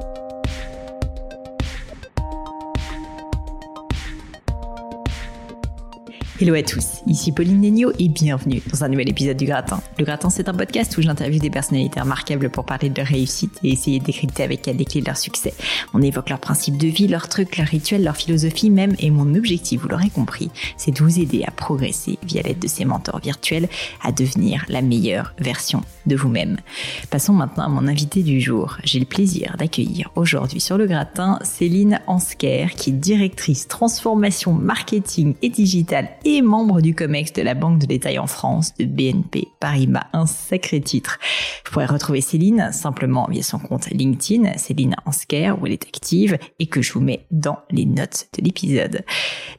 [0.00, 0.27] thank you
[6.40, 9.80] Hello à tous, ici Pauline Negno et bienvenue dans un nouvel épisode du Gratin.
[9.98, 13.58] Le Gratin, c'est un podcast où j'interviewe des personnalités remarquables pour parler de leur réussite
[13.64, 15.52] et essayer de décrypter avec elles les clés de leur succès.
[15.94, 19.34] On évoque leurs principes de vie, leurs trucs, leurs rituels, leur philosophie même et mon
[19.34, 23.18] objectif, vous l'aurez compris, c'est de vous aider à progresser via l'aide de ces mentors
[23.18, 23.68] virtuels
[24.04, 26.58] à devenir la meilleure version de vous-même.
[27.10, 28.76] Passons maintenant à mon invité du jour.
[28.84, 35.34] J'ai le plaisir d'accueillir aujourd'hui sur le Gratin Céline Ansker qui est directrice transformation marketing
[35.42, 39.48] et digital et membre du COMEX de la Banque de détail en France de BNP
[39.60, 40.08] Paribas.
[40.12, 41.18] Un sacré titre.
[41.64, 46.38] Vous pourrez retrouver Céline simplement via son compte LinkedIn, Céline Ansker, où elle est active
[46.58, 49.04] et que je vous mets dans les notes de l'épisode.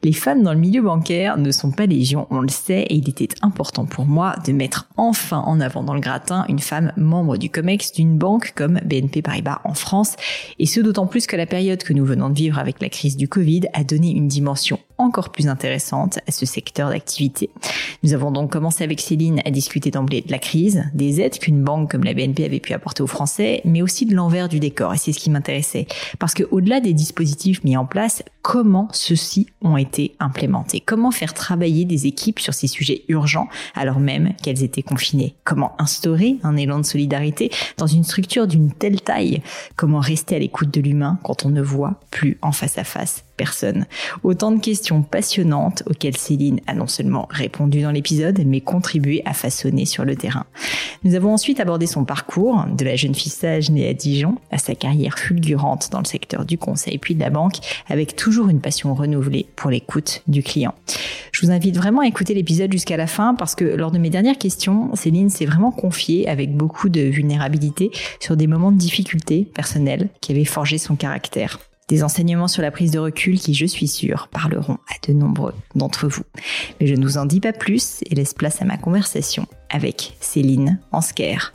[0.04, 3.08] Les femmes dans le milieu bancaire ne sont pas légion, on le sait, et il
[3.08, 7.36] était important pour moi de mettre enfin en avant dans le gratin une femme membre
[7.36, 10.14] du COMEX d'une banque comme BNP Paribas en France,
[10.58, 13.16] et ce d'autant plus que la période que nous venons de vivre avec la crise
[13.16, 17.50] du Covid a donné une dimension encore plus intéressante à ce secteur d'activité.
[18.02, 21.62] Nous avons donc commencé avec Céline à discuter d'emblée de la crise, des aides qu'une
[21.62, 24.94] banque comme la BNP avait pu apporter aux Français, mais aussi de l'envers du décor.
[24.94, 25.86] Et c'est ce qui m'intéressait.
[26.18, 30.80] Parce que au-delà des dispositifs mis en place, comment ceux-ci ont été implémentés?
[30.80, 35.34] Comment faire travailler des équipes sur ces sujets urgents alors même qu'elles étaient confinées?
[35.44, 39.42] Comment instaurer un élan de solidarité dans une structure d'une telle taille?
[39.76, 43.24] Comment rester à l'écoute de l'humain quand on ne voit plus en face à face
[44.22, 49.32] Autant de questions passionnantes auxquelles Céline a non seulement répondu dans l'épisode, mais contribué à
[49.32, 50.46] façonner sur le terrain.
[51.04, 54.58] Nous avons ensuite abordé son parcours, de la jeune fille sage née à Dijon à
[54.58, 57.56] sa carrière fulgurante dans le secteur du conseil puis de la banque,
[57.88, 60.74] avec toujours une passion renouvelée pour l'écoute du client.
[61.32, 64.10] Je vous invite vraiment à écouter l'épisode jusqu'à la fin parce que lors de mes
[64.10, 69.48] dernières questions, Céline s'est vraiment confiée avec beaucoup de vulnérabilité sur des moments de difficulté
[69.54, 71.58] personnelle qui avaient forgé son caractère.
[71.90, 75.54] Des enseignements sur la prise de recul qui, je suis sûre, parleront à de nombreux
[75.74, 76.22] d'entre vous.
[76.78, 80.16] Mais je ne vous en dis pas plus et laisse place à ma conversation avec
[80.20, 81.52] Céline Ansker.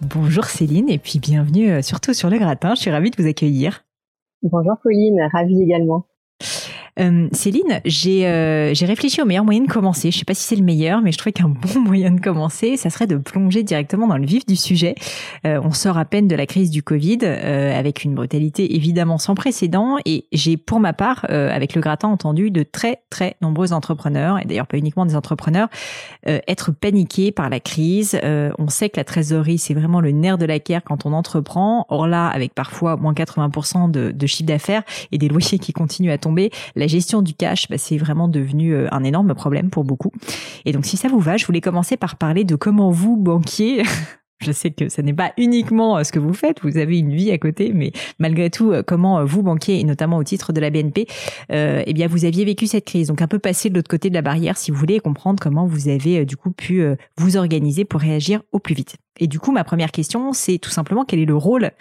[0.00, 2.76] Bonjour Céline et puis bienvenue euh, surtout sur le gratin.
[2.76, 3.84] Je suis ravie de vous accueillir.
[4.42, 6.06] Bonjour Pauline, ravie également.
[6.98, 10.10] Euh, Céline, j'ai euh, réfléchi au meilleur moyen de commencer.
[10.10, 12.76] Je sais pas si c'est le meilleur, mais je trouvais qu'un bon moyen de commencer,
[12.76, 14.94] ça serait de plonger directement dans le vif du sujet.
[15.46, 19.18] Euh, on sort à peine de la crise du Covid, euh, avec une brutalité évidemment
[19.18, 23.36] sans précédent, et j'ai pour ma part, euh, avec le gratin, entendu de très très
[23.40, 25.68] nombreux entrepreneurs, et d'ailleurs pas uniquement des entrepreneurs,
[26.24, 28.18] être paniqués par la crise.
[28.58, 31.86] on sait que la trésorerie c'est vraiment le nerf de la guerre quand on entreprend.
[31.88, 34.82] Or là, avec parfois moins 80% de, chiffre d'affaires
[35.12, 36.50] et des loyers qui continuent à tomber,
[36.88, 40.12] gestion du cash, bah, c'est vraiment devenu euh, un énorme problème pour beaucoup.
[40.64, 43.82] Et donc, si ça vous va, je voulais commencer par parler de comment vous, banquier,
[44.40, 47.12] Je sais que ce n'est pas uniquement euh, ce que vous faites, vous avez une
[47.12, 47.90] vie à côté, mais
[48.20, 51.08] malgré tout, euh, comment vous, banquier, et notamment au titre de la BNP,
[51.50, 53.08] eh bien, vous aviez vécu cette crise.
[53.08, 55.42] Donc, un peu passer de l'autre côté de la barrière, si vous voulez, et comprendre
[55.42, 56.84] comment vous avez, du coup, pu
[57.16, 58.96] vous organiser pour réagir au plus vite.
[59.18, 61.72] Et du coup, ma première question, c'est tout simplement quel est le rôle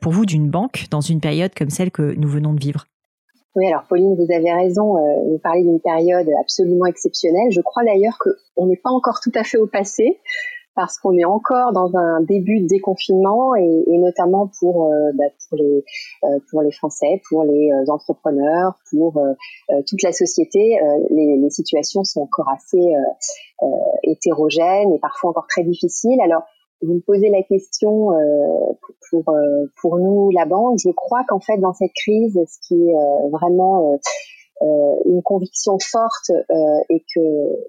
[0.00, 2.86] pour vous d'une banque dans une période comme celle que nous venons de vivre?
[3.54, 7.50] Oui, alors Pauline, vous avez raison, euh, vous parlez d'une période absolument exceptionnelle.
[7.50, 10.20] Je crois d'ailleurs qu'on n'est pas encore tout à fait au passé
[10.78, 15.24] parce qu'on est encore dans un début de déconfinement et, et notamment pour, euh, bah,
[15.48, 15.84] pour, les,
[16.22, 20.78] euh, pour les Français, pour les euh, entrepreneurs, pour euh, toute la société,
[21.10, 22.92] les, les, situations sont encore assez
[24.04, 26.20] hétérogènes et parfois encore très difficiles.
[26.22, 26.42] Alors,
[26.82, 28.72] vous me posez la question euh,
[29.10, 30.78] pour, euh, pour nous, la banque.
[30.84, 33.98] Je crois qu'en fait, dans cette crise, ce qui est euh, vraiment
[35.04, 36.32] une conviction forte
[36.90, 37.20] et que,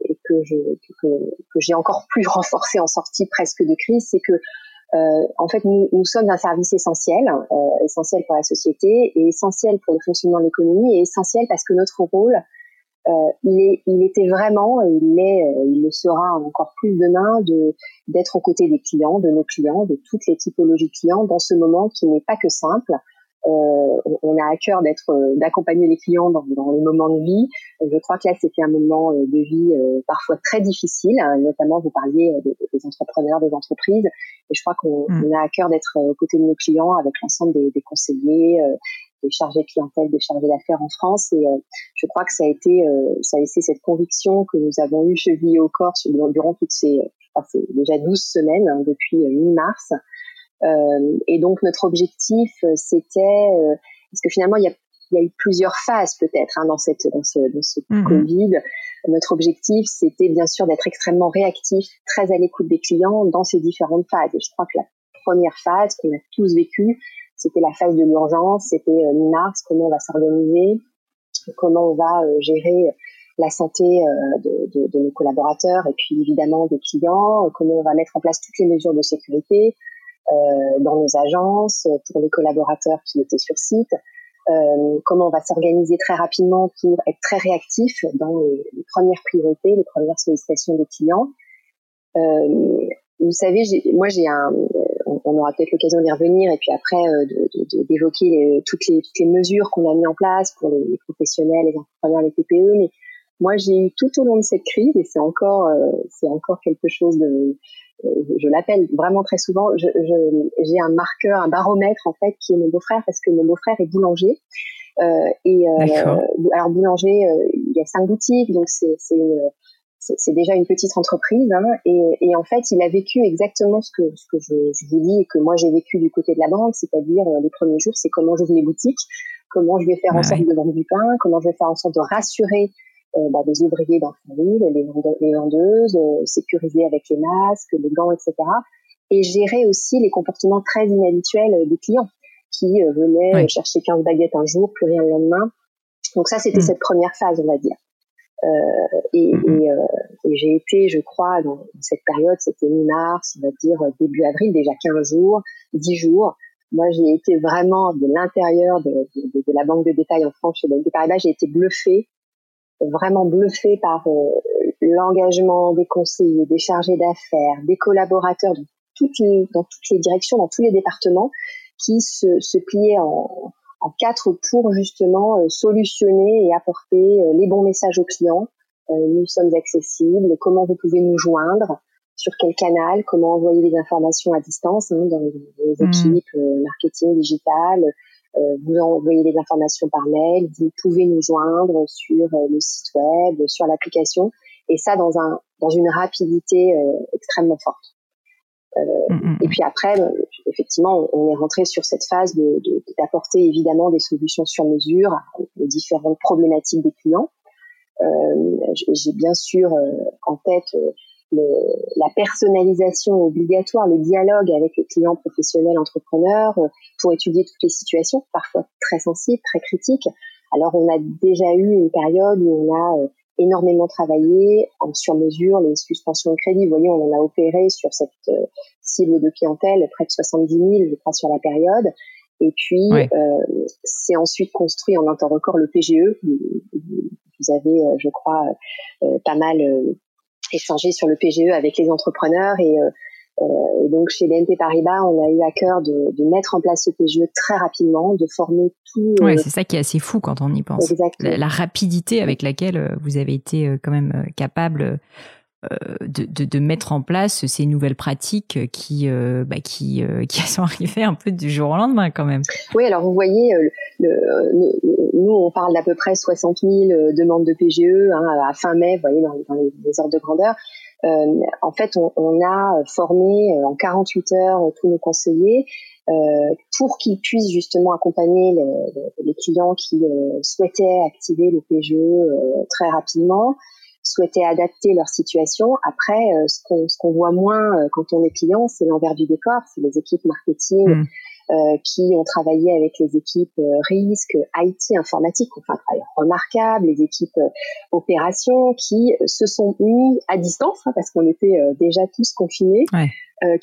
[0.05, 0.55] et que, je,
[1.01, 4.33] que, que j'ai encore plus renforcé en sortie presque de crise, c'est que
[5.37, 7.23] en fait, nous, nous, sommes un service essentiel,
[7.85, 11.73] essentiel pour la société et essentiel pour le fonctionnement de l'économie et essentiel parce que
[11.73, 12.35] notre rôle,
[13.09, 17.41] euh, il, est, il était vraiment, et il euh, il le sera encore plus demain,
[17.41, 17.75] de
[18.07, 21.55] d'être aux côtés des clients, de nos clients, de toutes les typologies clients dans ce
[21.55, 22.91] moment qui n'est pas que simple.
[23.47, 27.47] Euh, on a à cœur d'être, d'accompagner les clients dans, dans, les moments de vie.
[27.81, 29.73] Je crois que là, c'était un moment de vie
[30.07, 31.17] parfois très difficile.
[31.21, 35.33] Hein, notamment, vous parliez des, des, entrepreneurs, des entreprises, et je crois qu'on mmh.
[35.33, 38.61] a à cœur d'être aux côtés de nos clients avec l'ensemble des, des conseillers,
[39.23, 41.31] des chargés clientèle, des chargés d'affaires en France.
[41.33, 41.57] Et euh,
[41.95, 45.07] je crois que ça a été, euh, ça a été cette conviction que nous avons
[45.07, 46.99] eu chevillée au corps durant toutes ces,
[47.53, 49.93] je déjà 12 semaines hein, depuis euh, mi-mars.
[51.27, 53.47] et donc notre objectif, c'était,
[54.11, 54.73] parce que finalement, il y a
[55.11, 58.03] il y a eu plusieurs phases peut-être hein, dans cette dans ce, dans ce mhm.
[58.03, 58.51] Covid.
[59.07, 63.59] Notre objectif, c'était bien sûr d'être extrêmement réactif, très à l'écoute des clients dans ces
[63.59, 64.35] différentes phases.
[64.35, 64.85] Et je crois que la
[65.23, 66.99] première phase qu'on a tous vécue,
[67.39, 70.79] c'était la phase de l'urgence, c'était euh, mi-mars, comment on va s'organiser,
[71.57, 72.93] comment on va euh, gérer
[73.39, 78.15] la santé euh, de, nos collaborateurs et puis évidemment des clients, comment on va mettre
[78.15, 79.75] en place toutes les mesures de sécurité
[80.31, 80.35] euh,
[80.81, 83.91] dans nos agences pour les collaborateurs qui étaient sur site,
[84.49, 89.75] euh, comment on va s'organiser très rapidement pour être très réactif dans les, premières priorités,
[89.75, 91.29] les premières sollicitations des clients.
[92.17, 92.89] Euh,
[93.19, 93.63] vous savez,
[93.93, 94.51] moi j'ai un,
[95.23, 97.25] on, aura peut-être l'occasion d'y revenir et puis après euh,
[97.89, 101.65] d'évoquer de, toutes, les, toutes les mesures qu'on a mis en place pour les, professionnels,
[101.65, 102.77] les entrepreneurs, les TPE.
[102.77, 102.89] Mais
[103.39, 106.59] moi j'ai eu tout au long de cette crise et c'est encore, euh, c'est encore
[106.61, 107.57] quelque chose de,
[108.05, 112.57] euh, je l'appelle vraiment très souvent, j'ai un marqueur, un baromètre en fait qui est
[112.57, 114.37] mon beau-frère parce que mon beau-frère est boulanger.
[115.01, 118.97] Euh, et alors boulanger, il y a cinq boutiques, donc c'est
[119.99, 123.91] c'est déjà une petite entreprise hein, et, et, en fait il a vécu exactement ce
[123.91, 126.39] que ce que je, je vous dis et que moi j'ai vécu du côté de
[126.39, 128.99] la banque, c'est-à-dire euh, les premiers jours, c'est comment j'ouvre les boutiques,
[129.49, 131.75] comment je vais faire en sorte de vendre du pain, comment je vais faire en
[131.75, 132.71] sorte de rassurer
[133.17, 134.87] euh, bah, les ouvriers dans le ville, les,
[135.19, 138.33] les vendeuses, euh, sécuriser avec les masques, les gants, etc.
[139.11, 142.07] Et gérer aussi les comportements très inhabituels des clients
[142.51, 145.51] qui venaient chercher 15 baguettes un jour, plus rien le lendemain.
[146.15, 146.61] Donc ça, c'était mm.
[146.61, 147.75] cette première phase, on va dire.
[148.43, 149.61] Euh, et, mhm.
[149.61, 149.85] et, euh,
[150.25, 154.53] et j'ai été, je crois, dans, cette période, c'était mi-mars, on va dire début avril,
[154.53, 155.41] déjà 15 jours,
[155.73, 156.35] 10 jours.
[156.71, 160.59] Moi, j'ai été vraiment de l'intérieur de, de, de, la banque de détail en France
[160.61, 162.07] chez BNP Paribas, j'ai été bluffée,
[162.79, 164.29] vraiment bluffée par euh,
[164.81, 168.63] l'engagement des conseillers, des chargés d'affaires, des collaborateurs dans
[168.95, 171.31] toutes, les, dans toutes les directions, dans tous les départements,
[171.83, 177.47] qui se, se pliaient en, en quatre pour justement euh, solutionner et apporter euh, les
[177.47, 178.47] bons messages aux clients.
[178.89, 181.79] Euh, nous sommes accessibles, comment vous pouvez nous joindre,
[182.15, 185.87] sur quel canal, comment envoyer les informations à distance hein, dans les, mmh.
[185.87, 187.83] équipes marketing digital?
[188.63, 193.65] vous envoyez les informations par mail, vous pouvez nous joindre sur le site web, sur
[193.65, 194.31] l'application,
[194.69, 196.75] et ça dans un dans une rapidité
[197.11, 197.95] extrêmement forte.
[198.77, 199.95] Euh, mm, mm, et puis après,
[200.49, 202.61] effectivement, on est rentré sur cette phase de,
[202.97, 207.29] d'apporter évidemment des solutions sur mesure aux différentes problématiques des clients.
[208.01, 208.57] Euh,
[208.93, 209.71] j'ai bien sûr
[210.25, 210.73] en tête
[211.31, 211.43] le,
[211.97, 216.55] la personnalisation obligatoire, le dialogue avec les clients professionnels, entrepreneurs,
[216.99, 220.07] pour étudier toutes les situations, parfois très sensibles, très critiques.
[220.51, 225.75] Alors on a déjà eu une période où on a énormément travaillé en sur-mesure les
[225.75, 226.65] suspensions de crédit.
[226.65, 228.45] Vous voyez, on en a opéré sur cette euh,
[228.81, 231.87] cible de clientèle près de 70 000, je crois, sur la période.
[232.41, 236.19] Et puis, euh, c'est ensuite construit en un temps record le PGE.
[236.23, 238.45] Vous avez, euh, je crois,
[239.25, 239.57] pas mal
[240.53, 242.89] échangé sur le PGE avec les entrepreneurs et euh,
[243.41, 246.83] et donc chez BNP Paribas, on a eu à cœur de, de, mettre en place
[246.85, 249.15] ce PGE très rapidement, de former tout.
[249.21, 250.93] Ouais, c'est ça qui est assez fou quand on y pense.
[251.19, 254.99] La, la, rapidité avec laquelle euh, vous avez été euh, quand même capable
[256.01, 261.03] de, de, de, mettre en place ces nouvelles pratiques qui, bah, qui, qui sont arrivées
[261.03, 262.43] un peu du jour au lendemain quand même.
[262.75, 263.53] Oui, alors vous voyez,
[263.99, 264.09] le,
[265.13, 266.71] nous on parle d'à peu près 60 000
[267.11, 270.19] demandes de PGE hein, à fin mai, vous voyez, dans, dans les, les ordres de
[270.19, 270.55] grandeur.
[271.05, 275.65] Euh, en fait, on, on, a formé euh, en 48 heures euh, tous nos conseillers
[276.75, 280.01] pour qu'ils puissent justement accompagner les, les clients qui
[280.41, 283.53] souhaitaient activer le PGE très rapidement,
[284.01, 285.75] souhaitaient adapter leur situation.
[285.83, 289.99] Après, ce qu'on voit moins quand on est client, c'est l'envers du décor, c'est les
[289.99, 290.89] équipes marketing.
[290.89, 291.05] Mmh.
[291.51, 297.01] Euh, qui ont travaillé avec les équipes euh, risque, IT, informatique, enfin travail remarquable, les
[297.01, 297.49] équipes euh,
[297.91, 302.85] opérations qui se sont mis à distance hein, parce qu'on était déjà tous confinés,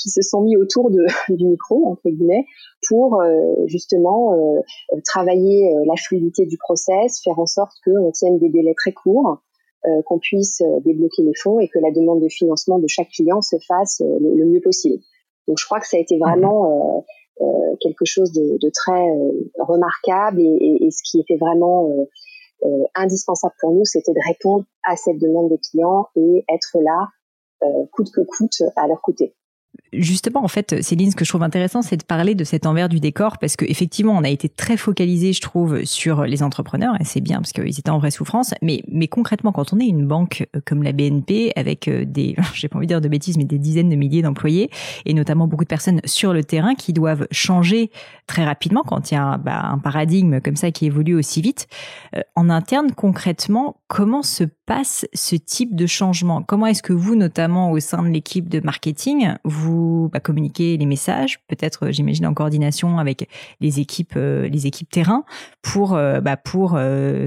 [0.01, 2.47] qui se sont mis autour de, du micro entre guillemets
[2.89, 3.23] pour
[3.67, 4.35] justement
[5.05, 9.39] travailler la fluidité du process, faire en sorte qu'on tienne des délais très courts.
[10.07, 13.57] qu'on puisse débloquer les fonds et que la demande de financement de chaque client se
[13.69, 15.01] fasse le, mieux possible.
[15.47, 17.01] Donc je crois que ça a été vraiment euh,
[17.81, 21.91] quelque chose de, très euh, remarquable et, et, et, ce qui était vraiment
[22.65, 27.09] euh, indispensable pour nous, c'était de répondre à cette demande des clients et être là
[27.93, 29.35] coûte que coûte à leur côté.
[29.93, 32.89] Justement, en fait, Céline, ce que je trouve intéressant, c'est de parler de cet envers
[32.89, 37.05] du décor parce qu'effectivement, on a été très focalisé, je trouve, sur les entrepreneurs et
[37.05, 38.55] c'est bien parce qu'ils étaient en vraie souffrance.
[38.63, 42.37] Mais, mais concrètement, quand on est une banque euh, comme la BNP avec euh, des,
[42.55, 44.71] j'ai pas envie de dire de bêtises, mais des dizaines de milliers d'employés
[45.05, 47.91] et notamment beaucoup de personnes sur le terrain qui doivent changer
[48.27, 51.69] très rapidement quand il y a bah, un paradigme comme ça qui évolue aussi vite.
[52.15, 56.43] Euh, en interne, concrètement, comment se passe ce type de changement?
[56.43, 59.66] Comment est-ce que vous, notamment au sein de l'équipe de marketing, vous
[60.13, 63.29] bah, communiquez les messages, peut-être, j'imagine, en coordination avec
[63.61, 65.25] les équipes, euh, les équipes terrain,
[65.63, 66.79] pour euh, bah, pour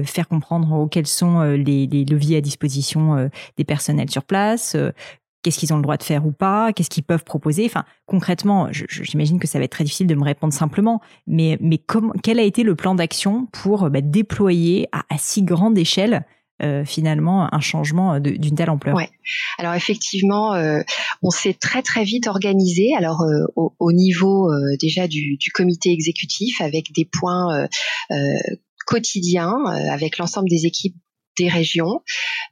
[0.04, 4.76] faire comprendre quels sont les, les, leviers à disposition des personnels sur place,
[5.42, 7.64] qu'est-ce qu'ils ont le droit de faire ou pas, qu'est-ce qu'ils peuvent proposer.
[7.66, 11.78] Enfin, concrètement, j'imagine que ça va être très difficile de me répondre simplement, mais, mais
[11.78, 16.24] comment, quel a été le plan d'action pour bah, déployer à, si grande échelle
[16.62, 19.08] euh, finalement un changement d'une telle ampleur Ouais.
[19.58, 20.80] Alors effectivement, euh,
[21.22, 22.94] on s'est très très vite organisé.
[22.96, 27.66] Alors euh, au, au, niveau déjà du, du, comité exécutif avec des points
[28.86, 30.96] quotidiens avec l'ensemble des équipes
[31.40, 32.02] des régions.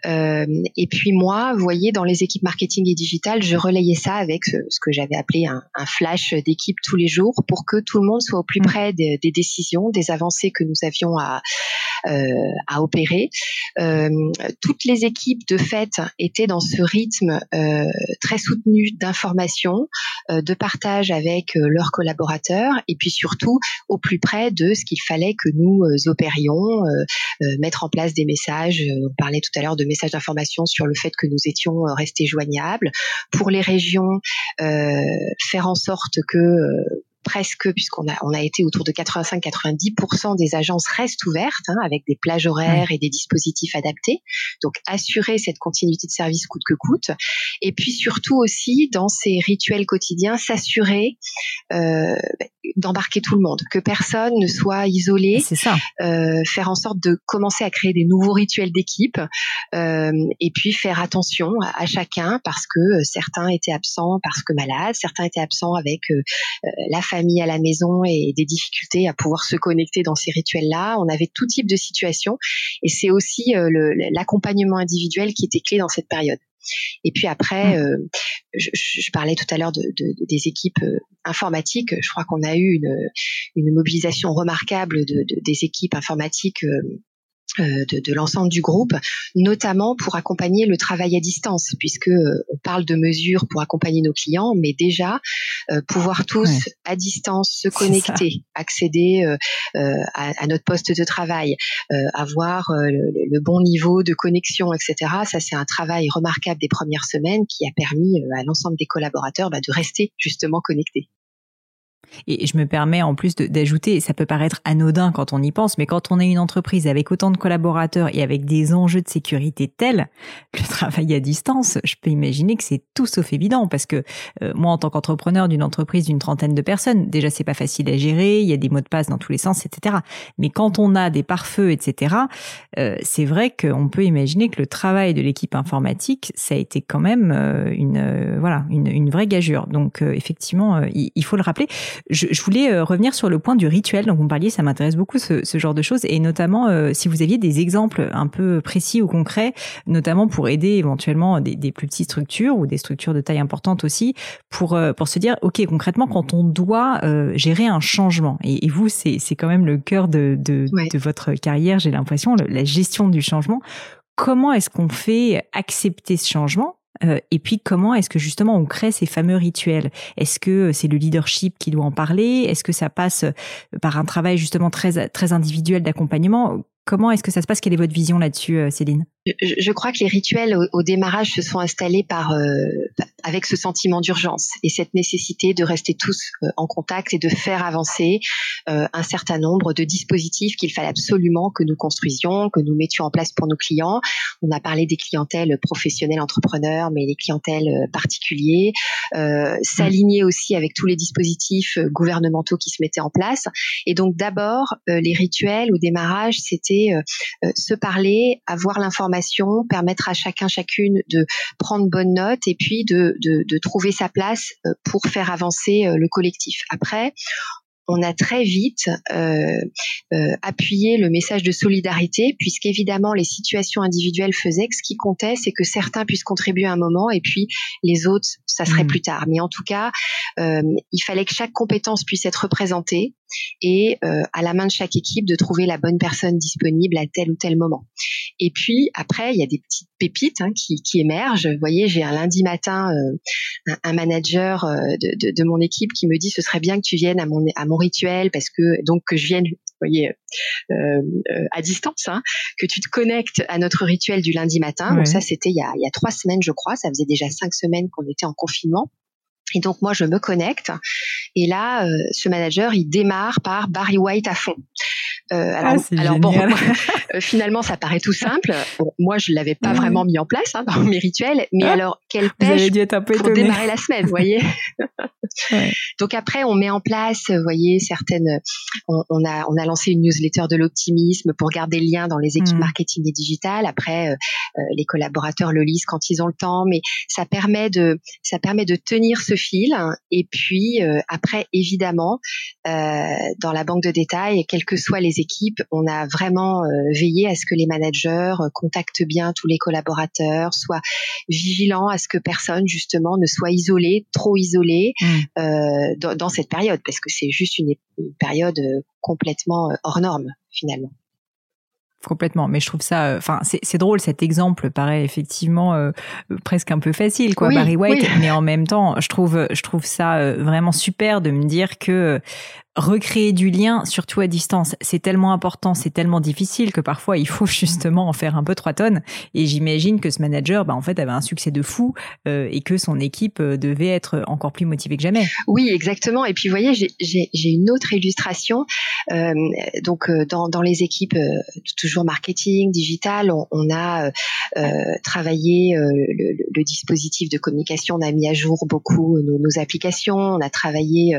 [0.07, 4.14] Euh, et puis moi, vous voyez, dans les équipes marketing et digital, je relayais ça
[4.14, 8.07] avec ce, que j'avais appelé un, flash d'équipe tous les jours pour que tout le
[8.07, 8.66] monde soit au plus mmh.
[8.66, 11.40] près des, décisions, des avancées que nous avions à,
[12.09, 12.28] euh,
[12.66, 13.30] à opérer.
[13.78, 14.11] Euh,
[14.61, 17.40] toutes les équipes de fait étaient dans ce rythme
[18.21, 19.88] très soutenu d'information,
[20.30, 25.35] de partage avec leurs collaborateurs et puis surtout au plus près de ce qu'il fallait
[25.35, 26.83] que nous opérions,
[27.59, 30.94] mettre en place des messages on parlait tout à l'heure de messages d'information sur le
[30.94, 32.90] fait que nous étions euh, restés joignables.
[33.32, 34.20] Pour les régions,
[34.61, 35.00] euh,
[35.50, 40.54] faire en sorte que euh, presque, puisqu'on a, on a été autour de 85-90% des
[40.54, 44.23] agences restent ouvertes, hein, avec des plages horaires et des dispositifs adaptés.
[44.62, 47.11] Donc, assurer cette continuité de service coûte que coûte.
[47.61, 51.18] Et puis, surtout aussi, dans ces rituels quotidiens, s'assurer
[51.73, 52.16] euh,
[52.77, 55.41] d'embarquer tout le monde, que personne ne soit isolé.
[55.45, 55.77] C'est ça.
[56.01, 59.21] Euh, faire en sorte de commencer à créer des nouveaux rituels d'équipe
[59.75, 64.53] euh, et puis faire attention à, à, chacun parce que certains étaient absents parce que
[64.55, 66.01] malades, certains étaient absents avec
[66.91, 70.99] la famille à la maison et des difficultés à pouvoir se connecter dans ces rituels-là.
[70.99, 72.39] On avait tout type de situations
[72.83, 73.71] et c'est aussi euh,
[74.13, 76.39] l'accompagnement individuel qui était clé dans cette période.
[77.05, 77.83] Et puis après, mmh.
[77.83, 78.09] euh,
[78.55, 79.83] je, parlais tout à l'heure de,
[80.29, 81.95] des équipes euh, informatiques.
[82.01, 82.81] Je crois qu'on a eu
[83.55, 87.01] une, mobilisation remarquable de, des équipes informatiques euh,
[87.61, 88.93] de, de l'ensemble du groupe,
[89.35, 94.03] notamment pour accompagner le travail à distance, puisque euh, on parle de mesures pour accompagner
[94.03, 95.21] nos clients, mais déjà
[95.71, 99.25] euh, pouvoir tous à distance se connecter, accéder
[99.75, 101.57] à, à, notre poste de travail,
[102.15, 105.11] avoir le, le, bon niveau de connexion, etc.
[105.25, 109.50] Ça, c'est un travail remarquable des premières semaines qui a permis à l'ensemble des collaborateurs
[109.50, 111.09] bah, de rester justement connectés.
[112.27, 115.79] Et je me permets en plus d'ajouter, ça peut paraître anodin quand on y pense,
[115.79, 119.09] mais quand on est une entreprise avec autant de collaborateurs et avec des enjeux de
[119.09, 120.09] sécurité tels,
[120.55, 124.03] le travail à distance, je peux imaginer que c'est tout sauf évident parce que
[124.43, 127.88] euh, moi, en tant qu'entrepreneur d'une entreprise d'une trentaine de personnes, déjà c'est pas facile
[127.91, 129.97] à gérer, il y a des mots de passe dans tous les sens, etc.
[130.38, 132.15] Mais quand on a des pare-feux, etc.,
[132.79, 136.81] euh, c'est vrai qu'on peut imaginer que le travail de l'équipe informatique, ça a été
[136.83, 139.67] quand même euh, une voilà une, une, vraie gageure.
[139.67, 141.69] Donc effectivement, il, il faut le rappeler
[142.11, 144.50] je, je, voulais euh, revenir sur le point du rituel dont vous parliez.
[144.50, 147.61] Ça m'intéresse beaucoup ce, ce, genre de choses et notamment euh, si vous aviez des
[147.61, 149.55] exemples un peu précis ou concrets,
[149.87, 153.85] notamment pour aider éventuellement des, des, plus petites structures ou des structures de taille importante
[153.85, 154.14] aussi,
[154.50, 157.00] pour euh, pour se dire ok concrètement quand on doit
[157.35, 160.99] gérer un changement et, et vous c'est c'est quand même le cœur de de, de
[160.99, 163.61] votre carrière j'ai l'impression la gestion du changement.
[164.17, 168.64] Comment est-ce qu'on fait accepter ce changement euh, et puis comment est-ce que justement on
[168.64, 169.90] crée ces fameux rituels?
[170.17, 172.47] Est-ce que c'est le leadership qui doit en parler?
[172.49, 173.25] Est-ce que ça passe
[173.81, 176.64] par un travail justement très très individuel d'accompagnement?
[176.88, 177.61] Comment est-ce que ça se passe?
[177.61, 179.04] Quelle est votre vision là-dessus, euh, Céline?
[179.42, 182.47] Je, crois que les rituels au, démarrage se sont installés par euh,
[183.23, 187.28] avec ce sentiment d'urgence et cette nécessité de rester tous euh, en contact et de
[187.28, 188.21] faire avancer
[188.66, 193.11] un certain nombre de dispositifs qu'il fallait absolument que nous construisions, que nous mettions en
[193.11, 194.00] place pour nos clients.
[194.42, 198.73] On a parlé des clientèles professionnelles entrepreneurs, mais les clientèles particuliers,
[199.62, 203.45] s'aligner aussi avec tous les dispositifs gouvernementaux qui se mettaient en place.
[203.87, 207.02] Et donc d'abord, les rituels au démarrage, c'était euh,
[207.44, 211.26] euh, se parler, avoir l'information, permettre à chacun, chacune de
[211.58, 215.85] prendre bonne note et puis de, de, de trouver sa place euh, pour faire avancer
[215.87, 216.62] le collectif.
[216.70, 217.12] Après,
[217.88, 219.61] on a très vite euh,
[220.12, 225.35] euh, appuyé le message de solidarité, puisqu'évidemment les situations individuelles faisaient que ce qui comptait,
[225.37, 227.49] c'est que certains puissent contribuer à un moment et puis
[227.82, 228.88] les autres, ça serait mmh.
[228.88, 229.25] plus tard.
[229.26, 229.90] Mais en tout cas,
[230.38, 233.14] euh, il fallait que chaque compétence puisse être représentée
[233.62, 237.06] et euh, à la main de chaque équipe de trouver la bonne personne disponible à
[237.12, 237.87] tel ou tel moment.
[238.40, 241.47] Et puis après, il y a des petites pépites hein, qui, qui, émergent.
[241.47, 245.92] Vous voyez, j'ai un lundi matin euh, un, manager euh, de, de, de, mon équipe
[245.92, 248.49] qui me dit ce serait bien que tu viennes à mon, à mon rituel parce
[248.50, 249.44] que donc que je vienne
[249.80, 250.11] voyez,
[250.70, 252.23] euh, euh, à distance, hein,
[252.58, 254.94] que tu te connectes à notre rituel du lundi matin.
[254.94, 256.76] Donc ça, c'était il y a trois semaines, je crois.
[256.76, 258.90] Ça faisait déjà cinq semaines qu'on était en confinement.
[259.54, 260.70] Et donc moi je me connecte
[261.42, 264.57] et là euh, ce manager il démarre par Barry White à fond.
[265.33, 266.33] Euh, alors, ah, alors bon,
[267.14, 268.54] euh, finalement, ça paraît tout simple.
[268.99, 272.00] moi, je l'avais pas vraiment mis en place hein, dans mes rituels, mais ah, alors
[272.09, 274.40] quelle pêche pour démarrer la semaine, vous voyez.
[276.00, 278.40] Donc après, on met en place, vous voyez, certaines.
[278.88, 282.18] On, on, a on a lancé une newsletter de l'optimisme pour garder le lien dans
[282.18, 282.61] les équipes mmh.
[282.61, 283.66] marketing et digital.
[283.66, 288.00] Après, euh, les collaborateurs le lisent quand ils ont le temps, mais ça permet de
[288.23, 289.76] ça permet de tenir ce fil.
[290.11, 292.20] Et puis après, évidemment,
[292.64, 297.28] dans la banque de détails, quelles que soient les équipes, on a vraiment euh, veillé
[297.28, 300.80] à ce que les managers euh, contactent bien tous les collaborateurs, soient
[301.28, 305.06] vigilants à ce que personne justement ne soit isolé, trop isolé mmh.
[305.38, 307.75] euh, dans, cette période, parce que c'est juste une,
[308.20, 308.61] période
[309.00, 310.92] complètement hors norme finalement.
[312.07, 315.90] Complètement, mais je trouve ça, enfin, c'est drôle cet exemple paraît effectivement
[316.45, 319.85] presque un peu facile, quoi, Barry White, mais en même temps, je trouve, je trouve
[319.85, 322.21] ça vraiment super de me dire que
[322.78, 327.28] recréer du lien, surtout à distance, c'est tellement important, c'est tellement difficile que parfois il
[327.28, 329.02] faut justement en faire un peu trois tonnes.
[329.35, 331.94] Et j'imagine que ce manager, bah, en fait, avait un succès de fou
[332.26, 335.26] euh, et que son équipe euh, devait être encore plus motivée que jamais.
[335.47, 336.25] Oui, exactement.
[336.25, 338.64] Et puis, vous voyez, j'ai une autre illustration.
[339.12, 339.35] Euh,
[339.82, 341.16] donc, dans, dans, les équipes,
[341.76, 344.11] toujours marketing, digital, on, on a
[345.02, 350.16] travaillé le, le, dispositif de communication, on a mis à jour beaucoup nos, nos applications,
[350.16, 351.18] on a travaillé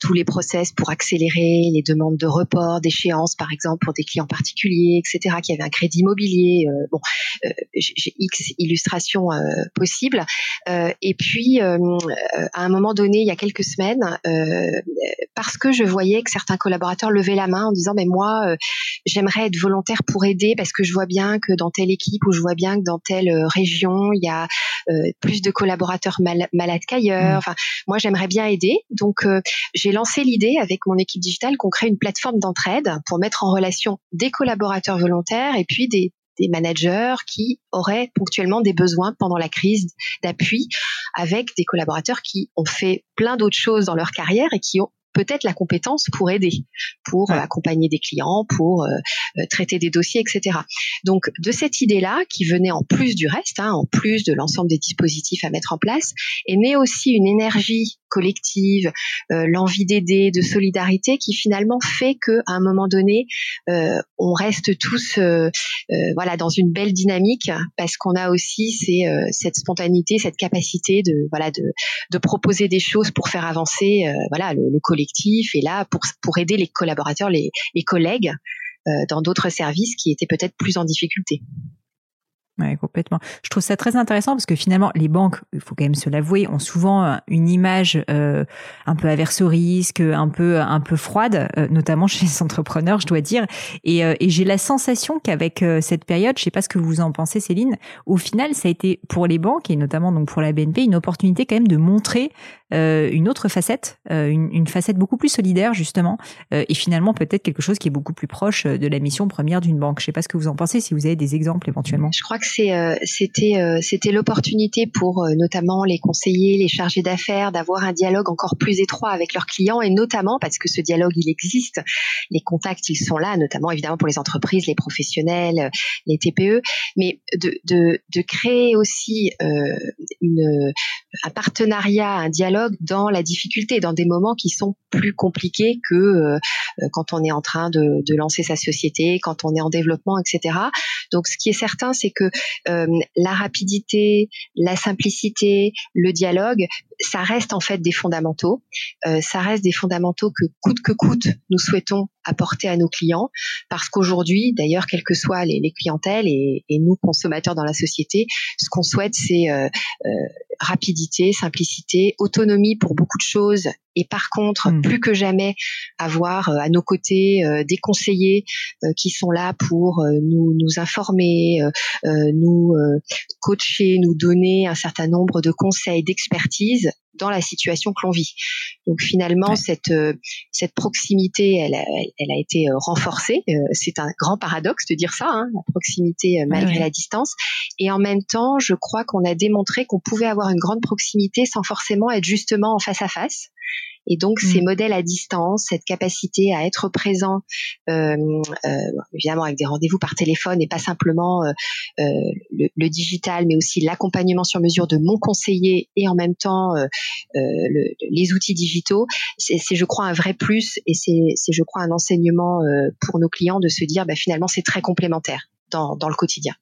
[0.00, 4.26] tous les process pour accélérer les demandes de report d'échéance, par exemple pour des clients
[4.26, 6.66] particuliers, etc., qui avaient un crédit immobilier.
[6.68, 7.00] Euh, bon,
[7.44, 9.40] euh, j'ai X illustrations euh,
[9.74, 10.24] possibles.
[10.68, 11.78] et puis, à
[12.54, 14.18] un moment donné, il y a quelques semaines,
[15.34, 18.56] parce que je voyais que certains collaborateurs levaient la main en disant, mais moi,
[19.04, 22.32] j'aimerais être volontaire pour aider parce que je vois bien que dans telle équipe ou
[22.32, 24.48] je vois bien que dans telle région, il y a
[25.20, 26.18] plus de collaborateurs
[26.52, 27.34] malades qu'ailleurs.
[27.34, 27.38] Mmh.
[27.38, 27.54] Enfin,
[27.86, 28.78] moi, j'aimerais bien aider.
[28.90, 29.26] Donc,
[29.74, 33.52] j'ai lancé l'idée avec mon équipe digitale qu'on crée une plateforme d'entraide pour mettre en
[33.52, 36.12] relation des collaborateurs volontaires et puis des,
[36.50, 40.68] managers qui auraient ponctuellement des besoins pendant la crise d'appui
[41.14, 44.90] avec des collaborateurs qui ont fait plein d'autres choses dans leur carrière et qui ont
[45.16, 46.66] peut-être la compétence pour aider,
[47.02, 48.88] pour euh, accompagner des clients, pour euh,
[49.38, 50.58] euh, traiter des dossiers, etc.
[51.04, 54.68] Donc de cette idée-là, qui venait en plus du reste, hein, en plus de l'ensemble
[54.68, 56.12] des dispositifs à mettre en place,
[56.46, 58.92] est née aussi une énergie collective,
[59.28, 63.26] l'envie d'aider, de solidarité, qui finalement fait que à un moment donné,
[63.66, 65.18] on reste tous,
[66.14, 71.28] voilà, dans une belle dynamique parce qu'on a aussi ces, cette spontanéité, cette capacité de,
[71.30, 71.62] voilà, de,
[72.12, 75.05] de proposer des choses pour faire avancer, voilà, le, le collectif
[75.54, 78.32] et là pour, aider les collaborateurs, les, les collègues
[78.86, 81.42] euh, dans d'autres services qui étaient peut-être plus en difficulté.
[82.58, 83.18] Ouais, complètement.
[83.42, 86.08] Je trouve ça très intéressant parce que finalement, les banques, il faut quand même se
[86.08, 88.46] l'avouer, ont souvent euh, une image euh,
[88.86, 92.98] un peu averse au risque, un peu un peu froide, euh, notamment chez les entrepreneurs,
[93.00, 93.46] je dois dire.
[93.84, 97.12] Et, et j'ai la sensation qu'avec cette période, je sais pas ce que vous en
[97.12, 100.52] pensez, Céline, au final, ça a été pour les banques et notamment donc pour la
[100.52, 102.32] BNP une opportunité quand même de montrer
[102.72, 106.18] une autre facette, une, une, facette beaucoup plus solidaire justement,
[106.50, 109.78] et finalement peut-être quelque chose qui est beaucoup plus proche de la mission première d'une
[109.78, 110.00] banque.
[110.00, 112.10] Je sais pas ce que vous en pensez, si vous avez des exemples éventuellement.
[112.12, 117.02] Je crois que euh, c'était euh, c'était l'opportunité pour euh, notamment les conseillers, les chargés
[117.02, 120.80] d'affaires d'avoir un dialogue encore plus étroit avec leurs clients et notamment parce que ce
[120.80, 121.80] dialogue il existe,
[122.30, 125.70] les contacts ils sont là, notamment évidemment pour les entreprises, les professionnels,
[126.06, 126.62] les TPE,
[126.96, 129.30] mais de créer aussi
[130.20, 130.72] une
[131.24, 136.38] un partenariat, un dialogue dans la difficulté, dans des moments qui sont plus compliqués que
[136.92, 140.18] quand on est en train de, de lancer sa société, quand on est en développement,
[140.18, 140.54] etc.
[141.12, 142.30] Donc ce qui est certain, c'est que
[142.68, 146.66] euh, la rapidité, la simplicité, le dialogue,
[146.98, 148.62] ça reste en fait des fondamentaux.
[149.06, 153.30] Euh, ça reste des fondamentaux que coûte que coûte, nous souhaitons apporter à nos clients,
[153.68, 158.26] parce qu'aujourd'hui, d'ailleurs, quelles que soient les, clientèles et, nous consommateurs dans la société,
[158.58, 159.68] ce qu'on souhaite, c'est euh,
[160.60, 164.82] rapidité, simplicité, autonomie pour beaucoup de choses et par contre, hmm.
[164.82, 165.54] plus que jamais,
[165.98, 168.44] avoir euh, à nos côtés euh, des conseillers
[168.84, 171.58] euh, qui sont là pour nous, nous informer,
[172.04, 172.74] nous
[173.40, 178.34] coacher, nous donner un certain nombre de conseils, d'expertise dans la situation que l'on vit.
[178.86, 179.92] Donc finalement, cette
[180.52, 183.42] cette proximité, elle, elle, a été renforcée.
[183.72, 187.32] c'est un grand paradoxe de dire ça, hein, la proximité malgré la distance.
[187.78, 191.46] Et en même temps, je crois qu'on a démontré qu'on pouvait avoir une grande proximité
[191.46, 193.50] sans forcément être justement en face à face.
[194.06, 194.64] Et donc ces mm.
[194.64, 197.40] modèles à distance, cette capacité à être présent,
[197.88, 198.16] euh,
[198.64, 198.68] euh,
[199.12, 201.52] évidemment avec des rendez-vous par téléphone et pas simplement euh,
[201.98, 206.76] le, le, digital, mais aussi l'accompagnement sur mesure de mon conseiller et en même temps
[206.76, 206.86] euh,
[207.34, 209.06] le, les outils digitaux,
[209.38, 212.60] c'est je crois un vrai plus et c'est je crois un enseignement
[213.00, 216.54] pour nos clients de se dire bah, finalement c'est très complémentaire dans, dans le quotidien.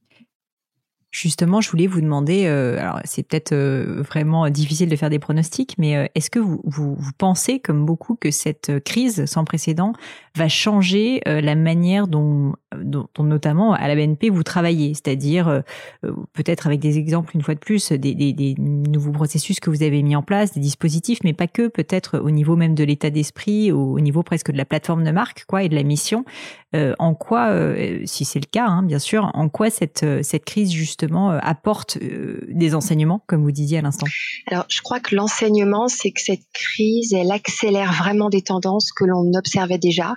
[1.14, 5.20] Justement, je voulais vous demander, euh, alors c'est peut-être euh, vraiment difficile de faire des
[5.20, 9.92] pronostics, mais euh, est-ce que vous, vous, pensez, comme beaucoup, que cette crise sans précédent
[10.36, 15.62] va changer la manière dont, dont, notamment à la BNP vous travaillez, c'est-à-dire
[16.32, 19.84] peut-être avec des exemples une fois de plus, des, des, des, nouveaux processus que vous
[19.84, 23.10] avez mis en place, des dispositifs, mais pas que, peut-être au niveau même de l'état
[23.10, 26.24] d'esprit, au, au niveau presque de la plateforme de marque, quoi, et de la mission.
[26.98, 27.54] en quoi,
[28.04, 31.98] si c'est le cas, hein, bien sûr, en quoi cette cette crise justement euh, apporte
[31.98, 34.06] euh, des enseignements, comme vous disiez à l'instant
[34.46, 39.04] Alors, je crois que l'enseignement, c'est que cette crise, elle accélère vraiment des tendances que
[39.04, 40.16] l'on observait déjà.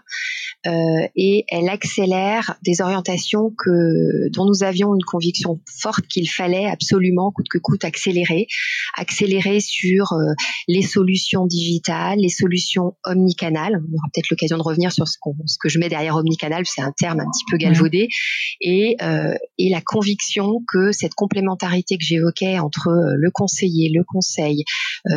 [0.67, 6.65] Euh, et elle accélère des orientations que dont nous avions une conviction forte qu'il fallait
[6.65, 8.47] absolument coûte que coûte accélérer,
[8.97, 10.33] accélérer sur euh,
[10.67, 13.81] les solutions digitales, les solutions omnicanales.
[13.89, 16.81] On aura peut-être l'occasion de revenir sur ce, ce, que je mets derrière omnicanal, c'est
[16.81, 18.09] un terme un petit peu galvaudé,
[18.59, 24.63] et, euh, et la conviction que cette complémentarité que j'évoquais entre le conseiller, le conseil,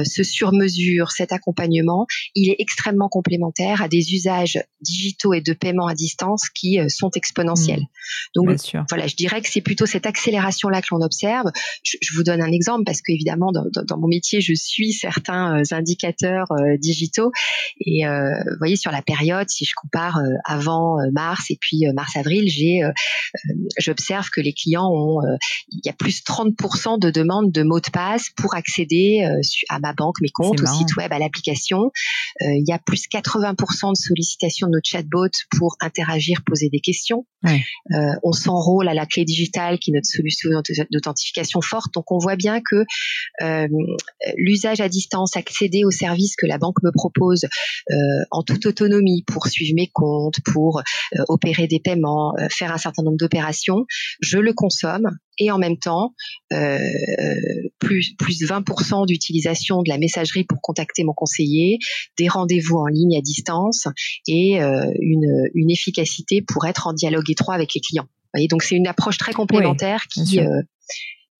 [0.05, 5.87] ce sur-mesure, cet accompagnement, il est extrêmement complémentaire à des usages digitaux et de paiement
[5.87, 7.81] à distance qui euh, sont exponentiels.
[7.81, 7.87] Mmh.
[8.35, 11.47] Donc voilà, je dirais que c'est plutôt cette accélération là que l'on observe.
[11.83, 15.63] Je, vous donne un exemple parce qu'évidemment dans, dans, mon métier je suis certains euh,
[15.71, 17.31] indicateurs euh, digitaux
[17.81, 22.49] et vous voyez sur la période si je compare avant mars et puis mars avril
[22.49, 22.81] j'ai
[23.79, 25.21] j'observe que les clients ont
[25.69, 29.27] il y a plus 30% de demandes de mots de passe pour accéder
[29.69, 31.91] à ma banque mes comptes au site web à l'application
[32.41, 34.89] il y a plus 80% de sollicitations de notre
[35.57, 37.27] pour interagir, poser des questions.
[37.47, 40.51] Euh, on s'enrôle à la clé digitale qui est notre solution
[40.91, 41.95] d'authentification forte.
[41.95, 42.85] Donc on voit bien que
[43.43, 43.69] euh,
[44.37, 47.45] l'usage à distance, accéder aux services que la banque me propose
[47.91, 47.97] euh,
[48.31, 50.83] en toute autonomie pour suivre mes comptes, pour
[51.29, 53.85] opérer des paiements, faire un certain nombre d'opérations,
[54.21, 56.15] je le consomme et en même temps
[56.53, 56.79] euh,
[57.81, 61.79] plus plus 20% d'utilisation de la messagerie pour contacter mon conseiller,
[62.17, 63.89] des rendez-vous en ligne à distance
[64.29, 68.05] et euh, une, une efficacité pour être en dialogue étroit avec les clients.
[68.05, 70.39] Vous voyez, donc c'est une approche très complémentaire qui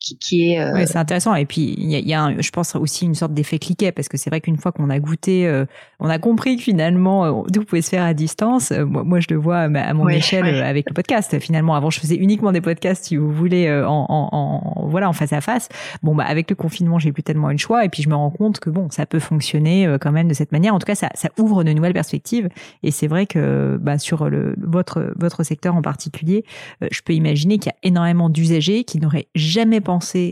[0.01, 0.61] qui, est.
[0.61, 0.85] Euh...
[0.87, 1.35] c'est intéressant.
[1.35, 3.93] Et puis il y a, y a un, je pense aussi une sorte d'effet cliquet
[3.93, 5.67] parce que c'est vrai qu'une fois qu'on a goûté, euh,
[6.01, 8.73] on a compris que finalement euh, tout pouvait se faire à distance.
[8.73, 11.39] Euh, moi, moi, je le vois à mon échelle avec le podcast.
[11.39, 15.13] Finalement, avant, je faisais uniquement des podcasts, si vous voulez, en, en, en, voilà, en
[15.13, 15.69] face à face.
[16.03, 17.85] Bon, bah avec le confinement, j'ai plus tellement eu le choix.
[17.85, 20.53] Et puis je me rends compte que bon, ça peut fonctionner quand même de cette
[20.53, 20.75] manière.
[20.75, 22.49] En tout cas, ça, ça ouvre de nouvelles perspectives.
[22.83, 26.45] Et c'est vrai que bah, sur le, votre votre secteur en particulier,
[26.91, 29.90] je peux imaginer qu'il y a énormément d'usagers qui n'auraient jamais pensé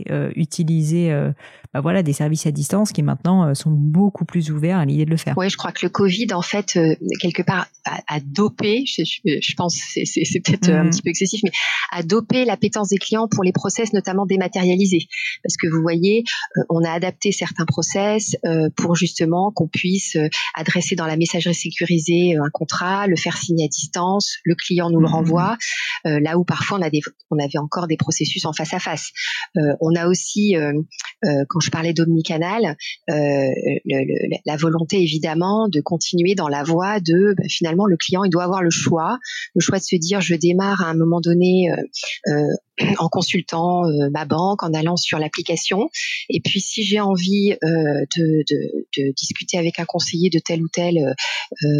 [0.09, 1.31] euh, utiliser euh,
[1.73, 5.05] bah voilà, des services à distance qui maintenant euh, sont beaucoup plus ouverts à l'idée
[5.05, 5.33] de le faire.
[5.37, 6.79] Oui, je crois que le Covid, en fait,
[7.19, 10.89] quelque part, a, dopé, je, je, pense c'est, c'est, peut-être un mmh.
[10.89, 11.51] petit peu excessif, mais
[11.91, 15.07] a dopé l'appétence des clients pour les process, notamment dématérialisés.
[15.43, 16.23] Parce que vous voyez,
[16.69, 18.35] on a adapté certains process
[18.75, 20.17] pour justement qu'on puisse
[20.53, 24.99] adresser dans la messagerie sécurisée un contrat, le faire signer à distance, le client nous
[24.99, 25.11] le mmh.
[25.11, 25.57] renvoie,
[26.05, 29.11] là où parfois on, a des, on avait encore des processus en face à face.
[29.57, 30.73] Euh, on a aussi, euh,
[31.25, 32.75] euh, quand je parlais d'omnicanal,
[33.07, 38.43] la volonté évidemment de continuer dans la voie de bah, finalement le client il doit
[38.43, 39.17] avoir le choix,
[39.55, 41.69] le choix de se dire je démarre à un moment donné
[42.97, 45.89] en consultant ma banque, en allant sur l'application.
[46.29, 51.15] Et puis si j'ai envie de, discuter avec un conseiller de tel ou tel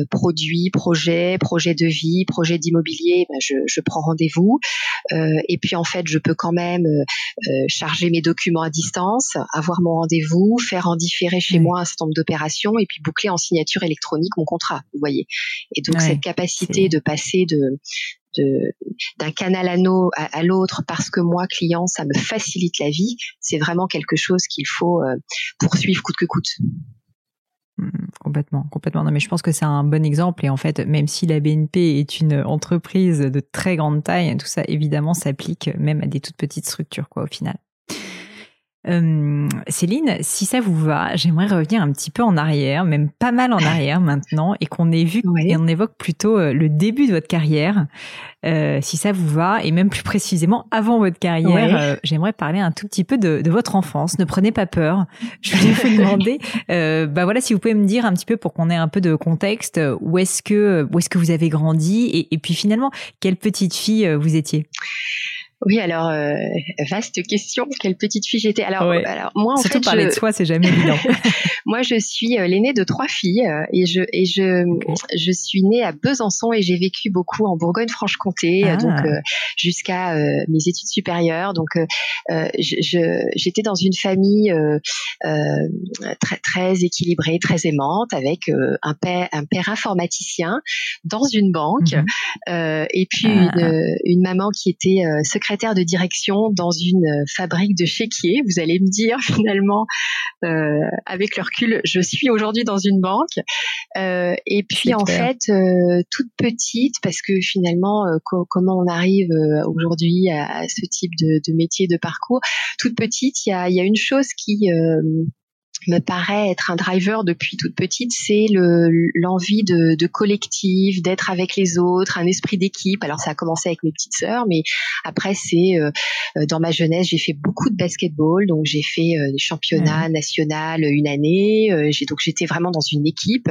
[0.10, 4.60] produit, projet, projet de vie, projet d'immobilier, bah, je, je, prends rendez-vous.
[5.12, 6.86] et puis en fait, je peux quand même
[7.48, 11.86] euh, charger mes documents à distance, avoir mon rendez-vous, faire en différé chez moi un
[11.86, 15.26] certain nombre d'opérations et puis boucler en signature électronique mon contrat, vous voyez.
[15.76, 17.80] Et donc cette capacité de passer de
[18.38, 23.58] d'un canal à, à, l'autre parce que moi client ça me facilite la vie c'est
[23.58, 25.16] vraiment quelque chose qu'il faut euh,
[25.60, 26.50] poursuivre coûte que coûte
[27.78, 27.90] mmh,
[28.20, 29.04] Complètement, complètement.
[29.04, 30.46] Non, mais je pense que c'est un bon exemple.
[30.46, 34.46] Et en fait, même si la BNP est une entreprise de très grande taille, tout
[34.46, 37.58] ça évidemment s'applique même à des toutes petites structures, quoi, au final.
[38.90, 43.32] Euh, Céline, si ça vous va, j'aimerais revenir un petit peu en arrière, même pas
[43.32, 47.08] mal en arrière maintenant, et qu'on ait vu et on évoque plutôt euh, le début
[47.08, 47.86] de votre carrière,
[48.46, 51.78] euh, si ça vous va, et même plus précisément avant votre carrière.
[51.80, 54.18] Euh, j'aimerais parler un tout petit peu de, de, votre enfance.
[54.18, 55.06] Ne prenez pas peur.
[55.42, 56.40] Je voulais vous demander,
[57.08, 59.02] bah voilà, si vous pouvez me dire un petit peu pour qu'on ait un peu
[59.02, 62.92] de contexte, où est-ce que où est-ce que vous avez grandi, et, et puis finalement,
[63.20, 64.68] quelle petite fille vous étiez?
[65.66, 66.34] Oui, alors euh,
[66.90, 67.68] vaste question.
[67.82, 68.64] Quelle petite fille j'étais.
[68.64, 70.96] Alors, alors moi en Surtout parler de soi, c'est jamais évident.
[71.66, 74.64] moi, je suis euh, l'aînée de trois filles euh, et je et je
[75.18, 78.78] je suis née à Besançon et j'ai vécu beaucoup en Bourgogne-Franche-Comté, ah.
[78.78, 79.00] donc
[79.58, 81.54] jusqu'à mes études supérieures.
[81.54, 81.70] Donc,
[82.30, 84.54] je j'étais dans une famille
[86.22, 88.50] très très équilibrée, très aimante, avec
[88.82, 90.62] un père un père informaticien
[91.04, 92.88] dans une banque mhm.
[92.94, 93.52] et puis ah.
[93.56, 98.42] une, une maman qui était secrétaire secrétaire de direction dans une euh, fabrique de chéquiers.
[98.46, 99.86] Vous allez me dire finalement,
[100.46, 100.50] euh,
[101.08, 103.40] avec le recul, je suis aujourd'hui dans une banque.
[103.98, 105.40] Euh, et puis en fait,
[106.12, 109.30] toute petite, parce que finalement, comment on arrive
[109.66, 112.40] aujourd'hui à, ce type de, métier, de parcours,
[112.78, 114.70] toute petite, il y a, y a, une chose qui
[115.88, 121.56] me paraît être un driver depuis toute petite, c'est l'envie de, de collectif, d'être avec
[121.56, 123.04] les autres, un esprit d'équipe.
[123.04, 124.64] Alors ça a commencé avec mes petites sœurs, mais
[125.04, 125.92] après c'est euh,
[126.38, 130.10] euh, dans ma jeunesse j'ai fait beaucoup de basketball, donc j'ai fait euh, des championnats
[130.10, 131.70] nationaux une année.
[131.92, 133.50] j'ai donc j'étais vraiment dans une équipe.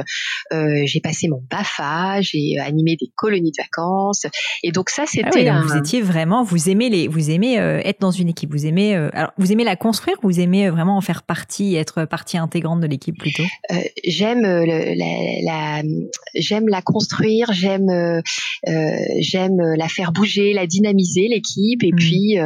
[0.51, 4.25] j'ai passé mon Bafa, j'ai animé des colonies de vacances,
[4.63, 5.47] et donc ça ah c'était.
[5.47, 8.95] Ah Vous étiez vraiment, vous aimez les, vous aimez être dans une équipe, vous aimez,
[8.95, 12.81] alors vous aimez la construire, vous aimez vraiment en faire partie, être partie partie intégrante
[12.81, 13.43] de l'équipe plutôt?
[13.71, 14.91] Euh, J'aime euh, la,
[15.43, 15.83] la
[16.35, 18.21] j'aime la construire, j'aime euh,
[19.19, 21.95] j'aime la faire bouger, la dynamiser l'équipe et mm.
[21.95, 22.37] puis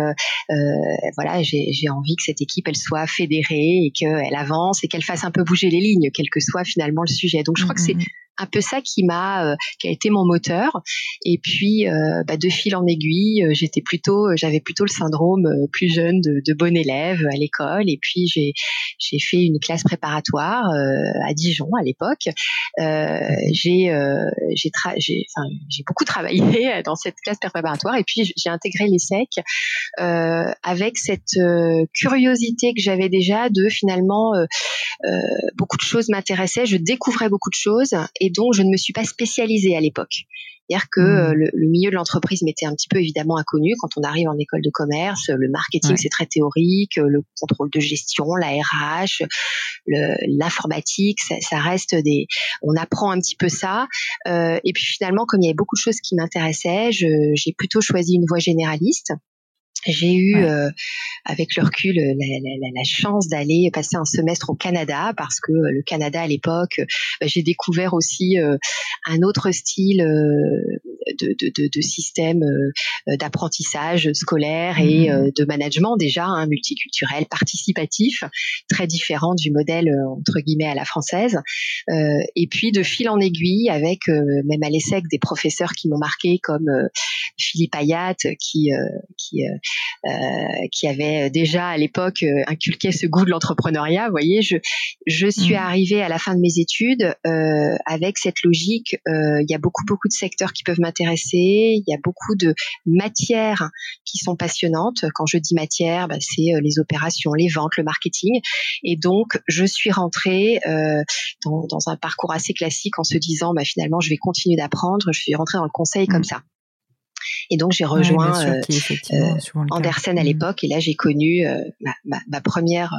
[1.15, 5.23] voilà j'ai envie que cette équipe elle soit fédérée et qu'elle avance et qu'elle fasse
[5.23, 7.43] un peu bouger les lignes, quel que soit finalement le sujet.
[7.43, 9.91] Donc je crois que c'est mm, mm, un peu ça qui m'a euh, qui a
[9.91, 10.81] été mon moteur.
[11.25, 15.47] Et puis euh, bah, de fil en aiguille euh, j'étais plutôt j'avais plutôt le syndrome
[15.71, 17.89] plus jeune de, de bon élève à l'école.
[17.89, 18.53] Et puis j'ai
[18.99, 20.65] j'ai fait une classe préparatoire
[21.27, 22.29] à Dijon à l'époque.
[22.77, 23.91] J'ai
[24.55, 26.41] j'ai j'ai enfin j'ai beaucoup travaillé
[26.85, 27.95] dans cette classe préparatoire.
[27.97, 29.29] Et puis j'ai intégré l'ESSEC
[29.97, 31.37] avec cette
[31.93, 34.31] curiosité que j'avais déjà de finalement
[35.55, 36.65] beaucoup de choses m'intéressaient.
[36.65, 40.25] Je découvrais beaucoup de choses et dont je ne me suis pas spécialisée à l'époque.
[40.69, 41.03] C'est-à-dire que hmm.
[41.03, 43.73] euh, le, milieu de l'entreprise m'était un petit peu évidemment inconnu.
[43.81, 47.79] Quand on arrive en école de commerce, le marketing c'est très théorique, le contrôle de
[47.81, 49.23] gestion, la RH,
[49.85, 52.27] l'informatique, ça, ça, reste des.
[52.61, 53.87] On apprend un petit peu ça.
[54.27, 57.81] Euh, et puis finalement, comme il y avait beaucoup de choses qui m'intéressaient, j'ai plutôt
[57.81, 59.11] choisi une voie généraliste.
[59.85, 60.69] J'ai eu, euh,
[61.25, 65.51] avec le recul, la, la, la chance d'aller passer un semestre au Canada parce que
[65.51, 66.81] euh, le Canada à l'époque,
[67.19, 68.57] bah, j'ai découvert aussi euh,
[69.05, 72.39] un autre style de, de, de, de, système
[73.19, 75.31] d'apprentissage scolaire et mmh.
[75.35, 78.23] de management déjà hein, multiculturel, participatif,
[78.69, 81.39] très différent du modèle entre guillemets à la française.
[81.89, 86.39] et puis de fil en aiguille, avec même à l'ESSEC des professeurs qui m'ont marqué
[86.41, 86.69] comme
[87.37, 88.69] Philippe Ayat, qui
[89.17, 89.57] qui euh,
[90.71, 94.05] qui avait déjà à l'époque euh, inculqué ce goût de l'entrepreneuriat.
[94.05, 94.57] Vous voyez, je,
[95.05, 95.57] je suis mmh.
[95.57, 98.97] arrivée à la fin de mes études euh, avec cette logique.
[99.05, 101.37] Il y a beaucoup, beaucoup de secteurs qui peuvent m'intéresser.
[101.77, 102.53] Il y a beaucoup de
[102.85, 103.69] matières
[104.05, 105.05] qui sont passionnantes.
[105.13, 108.39] Quand je dis matière, bah, c'est les opérations, les ventes, le marketing.
[108.83, 110.59] Et donc, je suis rentrée
[111.43, 115.11] dans, dans, un parcours assez classique en se disant, bah, finalement, je vais continuer d'apprendre.
[115.11, 116.25] Je suis rentrée dans le conseil comme mmh.
[116.25, 116.43] ça.
[117.49, 118.61] Et donc j'ai rejoint euh,
[119.11, 120.25] euh, Andersen à mmh.
[120.25, 121.59] l'époque et là j'ai connu euh,
[122.05, 122.93] ma, première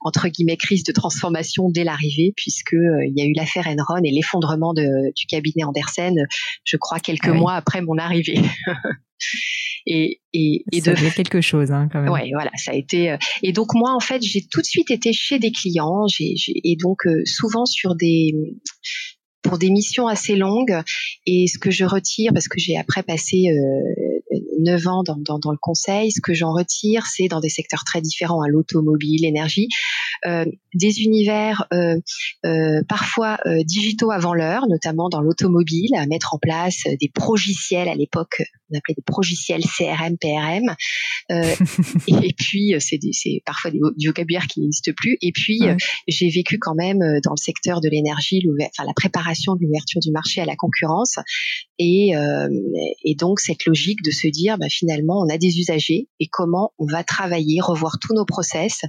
[0.00, 4.10] entre guillemets crise de transformation dès l'arrivée puisque il y a eu l'affaire Enron et
[4.10, 6.16] l'effondrement du cabinet Andersen,
[6.64, 8.40] je crois quelques ah mois après mon arrivée.
[9.86, 12.12] et et, et ça de quelque chose hein, quand même.
[12.12, 13.16] Ouais, voilà, ça a été.
[13.42, 16.06] et donc moi, en fait, j'ai tout de suite été chez des clients.
[16.06, 18.32] J'ai, et donc souvent sur des
[19.42, 20.82] pour des missions assez longues.
[21.26, 25.38] Et ce que je retire, parce que j'ai après passé euh, neuf ans dans, dans,
[25.38, 28.48] dans, le conseil, ce que j'en retire, c'est dans des secteurs très différents, à hein,
[28.48, 29.68] l'automobile, l'énergie,
[30.26, 31.96] euh, des univers euh,
[32.44, 37.94] euh, parfois digitaux avant l'heure, notamment dans l'automobile, à mettre en place des progiciels à
[37.94, 40.74] l'époque, on appelait des progiciels CRM, PRM,
[42.08, 45.16] et, puis c'est parfois des, du vocabulaire qui n'existe plus.
[45.22, 45.60] Et puis
[46.08, 50.10] j'ai vécu quand même dans le secteur de l'énergie, enfin la préparation de l'ouverture du
[50.10, 51.16] marché à la concurrence,
[51.78, 52.12] et,
[53.04, 56.72] et donc cette logique de se dire bah, finalement on a des usagers et comment
[56.78, 58.82] on va travailler, revoir tous nos process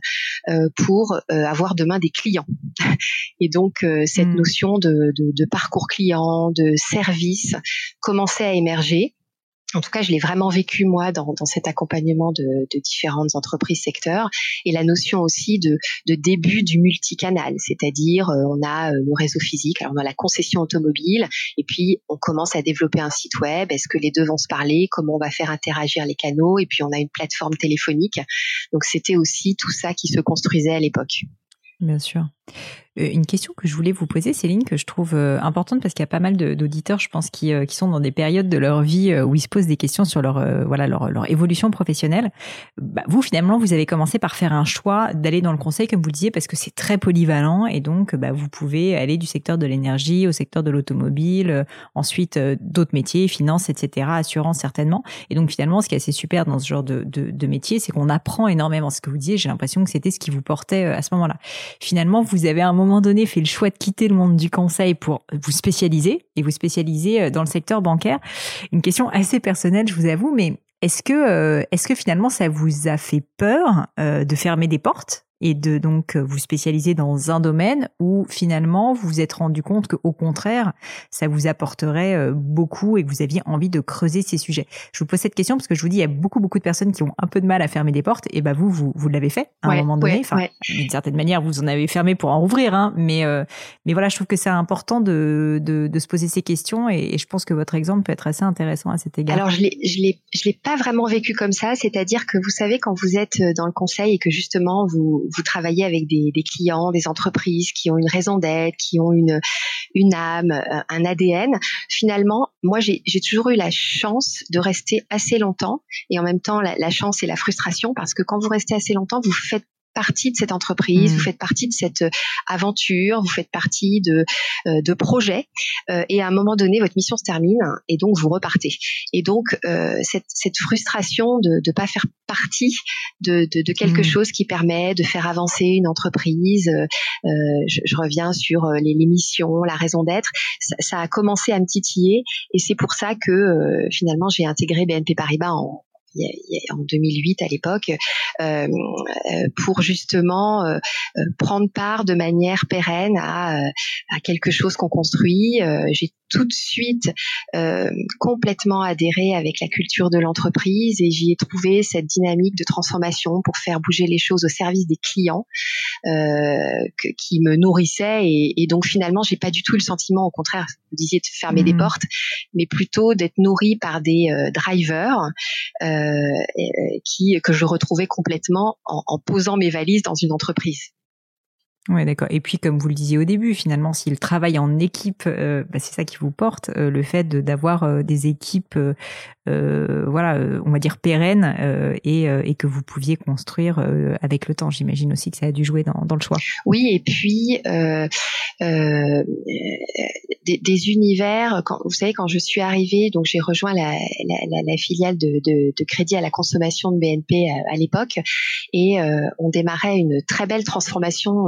[0.75, 2.45] pour euh, avoir demain des clients.
[3.39, 4.35] Et donc euh, cette hmm.
[4.35, 7.55] notion de, de, parcours client, de service
[7.99, 9.15] commençait à émerger
[9.73, 13.35] en tout cas, je l'ai vraiment vécu moi dans, dans cet accompagnement de, de, différentes
[13.35, 14.29] entreprises secteurs
[14.65, 19.39] et la notion aussi de, de début du multicanal, c'est-à-dire euh, on a le réseau
[19.39, 23.39] physique, alors on a la concession automobile et puis on commence à développer un site
[23.39, 23.71] web.
[23.71, 24.87] Est-ce que les deux vont se parler?
[24.89, 26.59] Comment on va faire interagir les canaux?
[26.59, 28.19] Et puis on a une plateforme téléphonique.
[28.73, 31.23] Donc c'était aussi tout ça qui se construisait à l'époque.
[31.79, 32.27] Bien sûr.
[32.99, 35.93] Euh, une question que je voulais vous poser, Céline, que je trouve euh, importante parce
[35.93, 38.49] qu'il y a pas mal d'auditeurs, je pense, qui, euh, qui, sont dans des périodes
[38.49, 41.71] de leur vie où ils se posent des questions sur leur, voilà, leur, leur, évolution
[41.71, 42.31] professionnelle.
[42.77, 46.01] Bah, vous, finalement, vous avez commencé par faire un choix d'aller dans le conseil, comme
[46.01, 49.25] vous le disiez, parce que c'est très polyvalent et donc bah, vous pouvez aller du
[49.25, 55.03] secteur de l'énergie au secteur de l'automobile, ensuite d'autres métiers, finance, etc., assurance certainement.
[55.29, 57.79] Et donc finalement, ce qui est assez super dans ce genre de, de, de métier,
[57.79, 58.89] c'est qu'on apprend énormément.
[58.89, 61.37] Ce que vous disiez, j'ai l'impression que c'était ce qui vous portait à ce moment-là.
[61.79, 64.95] Finalement, vous avez un moment donné fait le choix de quitter le monde du conseil
[64.95, 68.19] pour vous spécialiser et vous spécialiser euh, dans le secteur bancaire.
[68.71, 72.49] Une question assez personnelle, je vous avoue, mais est-ce que, euh, est-ce que finalement ça
[72.49, 75.25] vous a fait peur euh, de fermer des portes?
[75.41, 79.87] Et de donc vous spécialiser dans un domaine où finalement vous vous êtes rendu compte
[79.87, 80.73] que au contraire
[81.09, 84.67] ça vous apporterait euh, beaucoup et que vous aviez envie de creuser ces sujets.
[84.93, 86.57] Je vous pose cette question parce que je vous dis il y a beaucoup beaucoup
[86.57, 88.69] de personnes qui ont un peu de mal à fermer des portes et bah vous
[88.69, 90.19] vous, vous l'avez fait à un moment donné.
[90.19, 93.43] enfin d'une certaine manière vous en avez fermé pour en rouvrir hein, mais euh,
[93.85, 97.17] mais voilà je trouve que c'est important de, de, de se poser ces questions et,
[97.17, 99.37] je pense que votre exemple peut être assez intéressant à cet égard.
[99.37, 102.49] Alors je l'ai je l'ai je l'ai pas vraiment vécu comme ça, c'est-à-dire que vous
[102.49, 106.31] savez quand vous êtes dans le conseil et que justement vous vous travaillez avec des,
[106.43, 109.39] clients, des entreprises qui ont une raison d'être, qui ont une,
[109.93, 111.51] une âme, euh, un ADN.
[111.89, 116.61] Finalement, moi, j'ai toujours eu la chance de rester assez longtemps et en même temps
[116.61, 119.65] la, la chance et la frustration parce que quand vous restez assez longtemps, vous faites
[119.93, 121.23] partie de cette entreprise, vous mmh.
[121.23, 122.09] faites partie de cette euh,
[122.47, 124.25] aventure, vous faites partie de,
[124.67, 125.45] euh, de projets,
[125.89, 128.75] euh, et à un moment donné, votre mission se termine, et donc vous repartez.
[129.13, 129.57] Et donc,
[130.03, 132.75] cette, cette, frustration de ne pas faire partie
[133.21, 134.03] de, de, de quelque mmh.
[134.03, 136.69] chose qui permet de faire avancer une entreprise,
[137.23, 141.59] je, je, reviens sur les, les missions, la raison d'être, ça, ça, a commencé à
[141.59, 142.23] me titiller,
[142.53, 145.83] et c'est pour ça que finalement j'ai intégré BNP Paribas en,
[146.71, 147.91] en 2008 à l'époque,
[148.41, 150.79] euh, euh, pour justement euh,
[151.37, 155.59] prendre part de manière pérenne à, à quelque chose qu'on construit.
[155.91, 157.11] J'ai tout de suite
[158.19, 163.41] complètement adhéré avec la culture de l'entreprise et j'y ai trouvé cette dynamique de transformation
[163.43, 165.45] pour faire bouger les choses au service des clients
[166.05, 170.31] que, qui me nourrissait et, et donc finalement j'ai pas du tout le sentiment au
[170.31, 171.77] contraire vous disiez de fermer des mmh.
[171.77, 172.03] portes
[172.53, 175.31] mais plutôt d'être nourri par des drivers
[175.83, 176.00] euh,
[177.05, 180.91] qui que je retrouvais complètement en, en posant mes valises dans une entreprise.
[181.89, 182.27] Ouais, d'accord.
[182.29, 185.79] Et puis, comme vous le disiez au début, finalement, s'il travaille en équipe, euh, bah,
[185.79, 188.77] c'est ça qui vous porte, euh, le fait d'avoir euh, des équipes,
[189.47, 191.55] voilà, on va dire pérennes,
[192.03, 193.83] et, que vous pouviez construire
[194.21, 194.69] avec le temps.
[194.69, 196.37] J'imagine aussi que ça a dû jouer dans, le choix.
[196.65, 197.59] Oui, et puis
[200.45, 201.63] des, univers.
[201.83, 203.97] Vous savez, quand je suis arrivée, donc j'ai rejoint la,
[204.77, 208.19] filiale de, de, de, crédit à la consommation de BNP à l'époque,
[208.73, 208.97] et
[209.39, 211.47] on démarrait une très belle transformation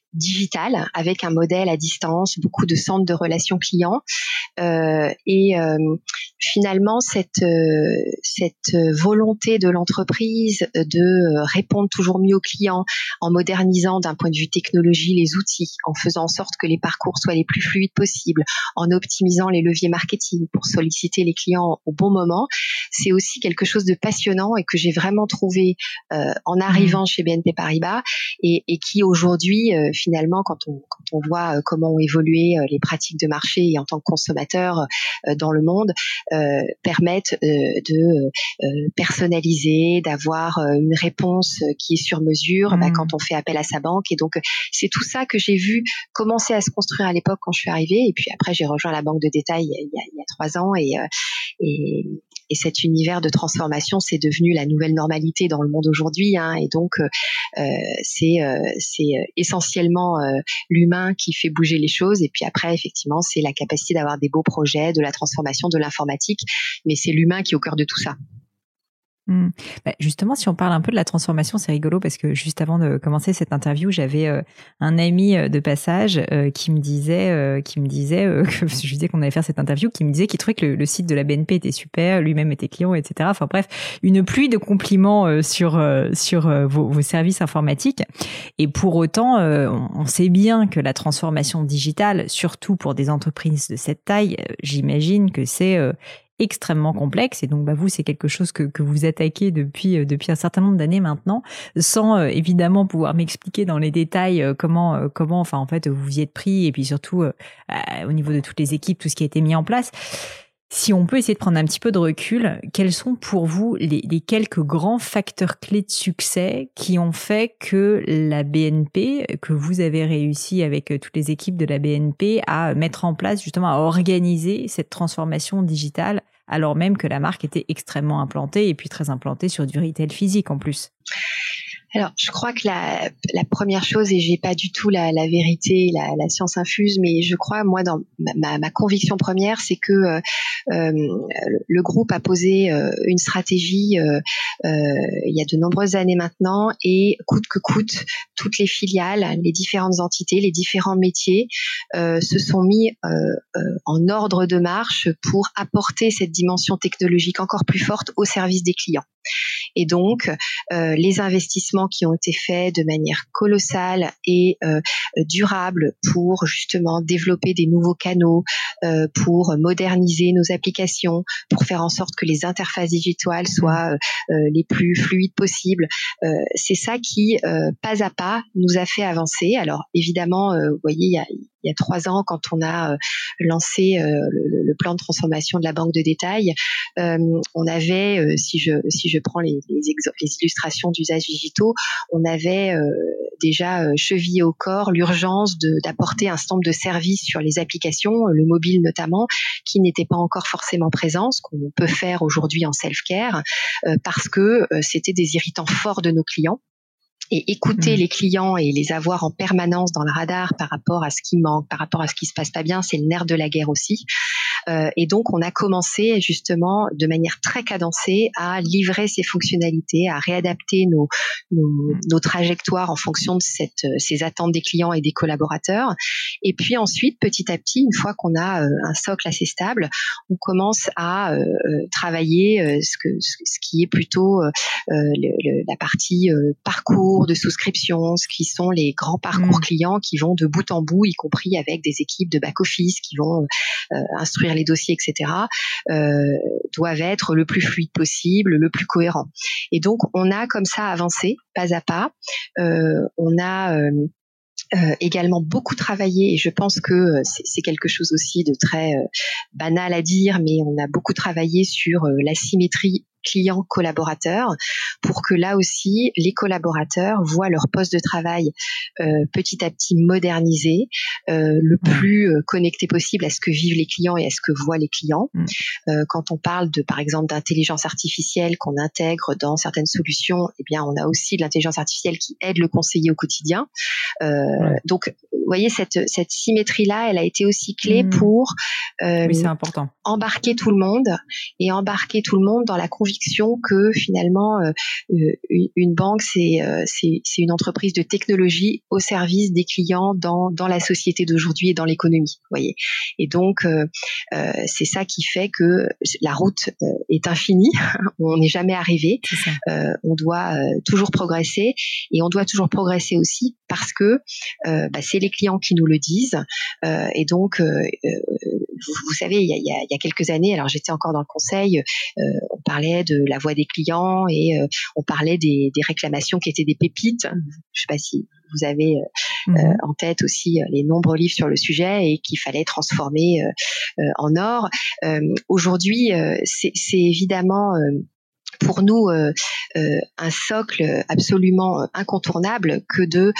[0.13, 4.01] digital avec un modèle à distance, beaucoup de centres de relations clients
[4.59, 5.77] euh, et euh,
[6.39, 12.83] finalement cette euh, cette volonté de l'entreprise de répondre toujours mieux aux clients
[13.21, 16.77] en modernisant d'un point de vue technologie les outils, en faisant en sorte que les
[16.77, 18.43] parcours soient les plus fluides possibles,
[18.75, 22.47] en optimisant les leviers marketing pour solliciter les clients au bon moment,
[22.91, 25.75] c'est aussi quelque chose de passionnant et que j'ai vraiment trouvé
[26.11, 27.07] en arrivant mmh.
[27.07, 28.01] chez BNP Paribas
[28.43, 29.71] et, et qui aujourd'hui
[30.01, 33.61] finalement, quand on, quand on voit euh, comment ont évolué euh, les pratiques de marché
[33.71, 34.79] et en tant que consommateur
[35.27, 35.91] euh, dans le monde,
[36.83, 38.31] permettent de
[38.95, 42.93] personnaliser, d'avoir une réponse qui est sur mesure bah, mmh.
[42.93, 44.11] quand on fait appel à sa banque.
[44.11, 44.33] Et donc,
[44.71, 45.83] c'est tout ça que j'ai vu
[46.13, 48.07] commencer à se construire à l'époque quand je suis arrivée.
[48.07, 50.25] Et puis après, j'ai rejoint la banque de détail il y a, il y a
[50.35, 50.93] trois ans et,
[51.59, 52.05] et
[52.51, 56.37] et cet univers de transformation, c'est devenu la nouvelle normalité dans le monde aujourd'hui.
[56.37, 56.95] Hein, et donc,
[58.03, 58.37] c'est
[58.77, 60.17] c'est essentiellement
[60.69, 62.21] l'humain qui fait bouger les choses.
[62.21, 65.79] Et puis après, effectivement, c'est la capacité d'avoir des beaux projets, de la transformation, de
[65.79, 66.41] l'informatique.
[66.85, 68.15] Mais c'est l'humain qui est au cœur de tout ça.
[69.31, 69.49] Mmh.
[69.85, 72.59] Bah, justement, si on parle un peu de la transformation, c'est rigolo parce que juste
[72.59, 74.41] avant de commencer cette interview, j'avais euh,
[74.81, 78.25] un ami euh, de passage euh, qui me disait, qui me disait
[78.59, 80.85] que je disais qu'on allait faire cette interview, qui me disait qu'il trouvait que le,
[80.85, 83.29] site de la BNP était super, lui-même était client, etc.
[83.29, 85.81] Enfin bref, une pluie de compliments sur
[86.13, 88.03] sur vos, vos, services informatiques.
[88.57, 93.75] Et pour autant, on sait bien que la transformation digitale, surtout pour des entreprises de
[93.75, 95.77] cette taille, j'imagine que c'est
[96.41, 97.43] extrêmement complexe.
[97.43, 100.35] Et donc, bah, vous, c'est quelque chose que, que vous attaquez depuis, euh, depuis un
[100.35, 101.43] certain nombre d'années maintenant,
[101.77, 106.19] sans euh, évidemment pouvoir m'expliquer dans les détails euh, comment, comment, enfin, en fait, vous
[106.19, 109.23] y êtes pris et puis surtout au niveau de toutes les équipes, tout ce qui
[109.23, 109.91] a été mis en place.
[110.73, 113.75] Si on peut essayer de prendre un petit peu de recul, quels sont pour vous
[113.75, 119.51] les, les, quelques grands facteurs clés de succès qui ont fait que la BNP, que
[119.51, 123.67] vous avez réussi avec toutes les équipes de la BNP à mettre en place, justement
[123.67, 126.21] à organiser cette transformation digitale
[126.51, 130.11] alors même que la marque était extrêmement implantée et puis très implantée sur du retail
[130.11, 130.91] physique en plus.
[131.93, 135.27] Alors, je crois que la, la première chose, et j'ai pas du tout la, la
[135.27, 137.99] vérité, la, la, science infuse, mais je crois, moi, dans
[138.37, 140.21] ma, ma conviction première, c'est que euh,
[140.71, 140.91] euh
[141.67, 144.19] le groupe a posé euh, une stratégie euh,
[144.63, 149.51] il y a de nombreuses années maintenant, et coûte que coûte, toutes les filiales, les
[149.51, 151.47] différentes entités, les différents métiers
[151.93, 152.91] se sont mis
[153.85, 158.73] en ordre de marche pour apporter cette dimension technologique encore plus forte au service des
[158.73, 159.03] clients.
[159.75, 160.29] Et donc,
[160.73, 164.81] euh, les investissements qui ont été faits de manière colossale et euh,
[165.27, 168.43] durable pour justement développer des nouveaux canaux,
[168.83, 173.95] euh, pour moderniser nos applications, pour faire en sorte que les interfaces digitales soient
[174.29, 175.87] les plus fluides possibles,
[176.55, 177.37] c'est ça qui,
[177.81, 179.55] pas à pas, nous a fait avancer.
[179.55, 181.25] Alors, évidemment, vous voyez, il y a,
[181.63, 182.97] il y a trois ans, quand on a
[183.39, 186.53] lancé le, plan de transformation de la banque de détail,
[186.97, 189.59] on avait, si je si je prends les,
[190.41, 191.73] illustrations d'usages digitaux,
[192.11, 192.81] on avait euh,
[193.41, 198.25] déjà euh, chevillé au corps l'urgence d'apporter un certain nombre de services sur les applications,
[198.25, 199.27] le mobile notamment,
[199.65, 203.43] qui n'étaient pas encore forcément présents, ce qu'on peut faire aujourd'hui en self-care,
[203.87, 206.59] euh, parce que c'était des irritants forts de nos clients
[207.31, 207.99] et écouter mmh.
[207.99, 211.37] les clients et les avoir en permanence dans le radar par rapport à ce qui
[211.37, 213.49] manque, par rapport à ce qui se passe pas bien, c'est le nerf de la
[213.49, 214.05] guerre aussi.
[214.69, 220.09] Euh, et donc, on a commencé justement de manière très cadencée à livrer ces fonctionnalités,
[220.09, 221.07] à réadapter nos,
[221.51, 225.95] nos, nos trajectoires en fonction de cette, ces attentes des clients et des collaborateurs.
[226.43, 229.89] Et puis ensuite, petit à petit, une fois qu'on a euh, un socle assez stable,
[230.29, 231.43] on commence à euh,
[231.91, 234.41] travailler ce, que, ce qui est plutôt
[234.87, 236.29] le, la partie
[236.63, 239.61] parcours de souscription, ce qui sont les grands parcours mmh.
[239.61, 243.15] clients qui vont de bout en bout, y compris avec des équipes de back-office qui
[243.17, 243.45] vont
[244.17, 245.29] instruire les dossiers, etc.,
[245.89, 246.37] euh,
[246.75, 249.25] doivent être le plus fluide possible, le plus cohérent.
[249.71, 252.11] Et donc, on a comme ça avancé, pas à pas.
[252.59, 254.07] Euh, on a euh,
[254.99, 258.93] également beaucoup travaillé et je pense que c'est quelque chose aussi de très
[259.53, 264.55] banal à dire, mais on a beaucoup travaillé sur la symétrie clients collaborateurs
[265.01, 268.51] pour que là aussi les collaborateurs voient leur poste de travail
[268.99, 270.87] euh, petit à petit modernisé,
[271.29, 274.41] euh, le plus euh, connecté possible à ce que vivent les clients et à ce
[274.43, 275.29] que voient les clients.
[275.33, 275.45] Mm.
[276.07, 280.83] quand on parle de par exemple d'intelligence artificielle qu'on intègre dans certaines solutions, eh bien
[280.83, 283.67] on a aussi de l'intelligence artificielle qui aide le conseiller au quotidien.
[284.85, 288.09] Donc vous voyez cette cette symétrie là, elle a été aussi clé mm.
[288.09, 288.53] pour
[289.01, 289.89] oui, important.
[290.03, 291.07] embarquer tout le monde
[291.59, 293.10] et embarquer tout le monde dans la conviction
[293.63, 294.71] que finalement euh,
[295.11, 300.51] euh, une banque euh, c'est c'est une entreprise de technologie au service des clients dans
[300.51, 302.75] dans la société d'aujourd'hui et dans l'économie, voyez.
[303.17, 303.65] Et donc
[304.65, 305.87] c'est ça qui fait que
[306.21, 306.69] la route
[307.09, 307.71] est infinie,
[308.19, 309.21] on n'est jamais arrivé,
[309.67, 310.55] on doit
[310.85, 311.73] toujours progresser
[312.11, 314.19] et on doit toujours progresser aussi parce que
[314.65, 316.37] bah, c'est les clients qui nous le disent
[316.83, 317.61] et donc
[318.87, 321.25] vous, savez, il y, a, il y, a, quelques années, alors j'étais encore dans le
[321.27, 322.21] conseil, euh,
[322.51, 326.49] on parlait de la voix des clients et euh, on parlait des, des, réclamations qui
[326.49, 327.27] étaient des pépites.
[327.73, 329.77] Je sais pas si vous avez euh, mhm.
[329.83, 333.43] en tête aussi les nombreux livres sur le sujet et qu'il fallait transformer
[334.17, 334.69] en or.
[335.47, 336.11] Aujourd'hui,
[336.43, 337.73] c'est évidemment
[338.65, 343.33] pour nous un socle absolument incontournable que de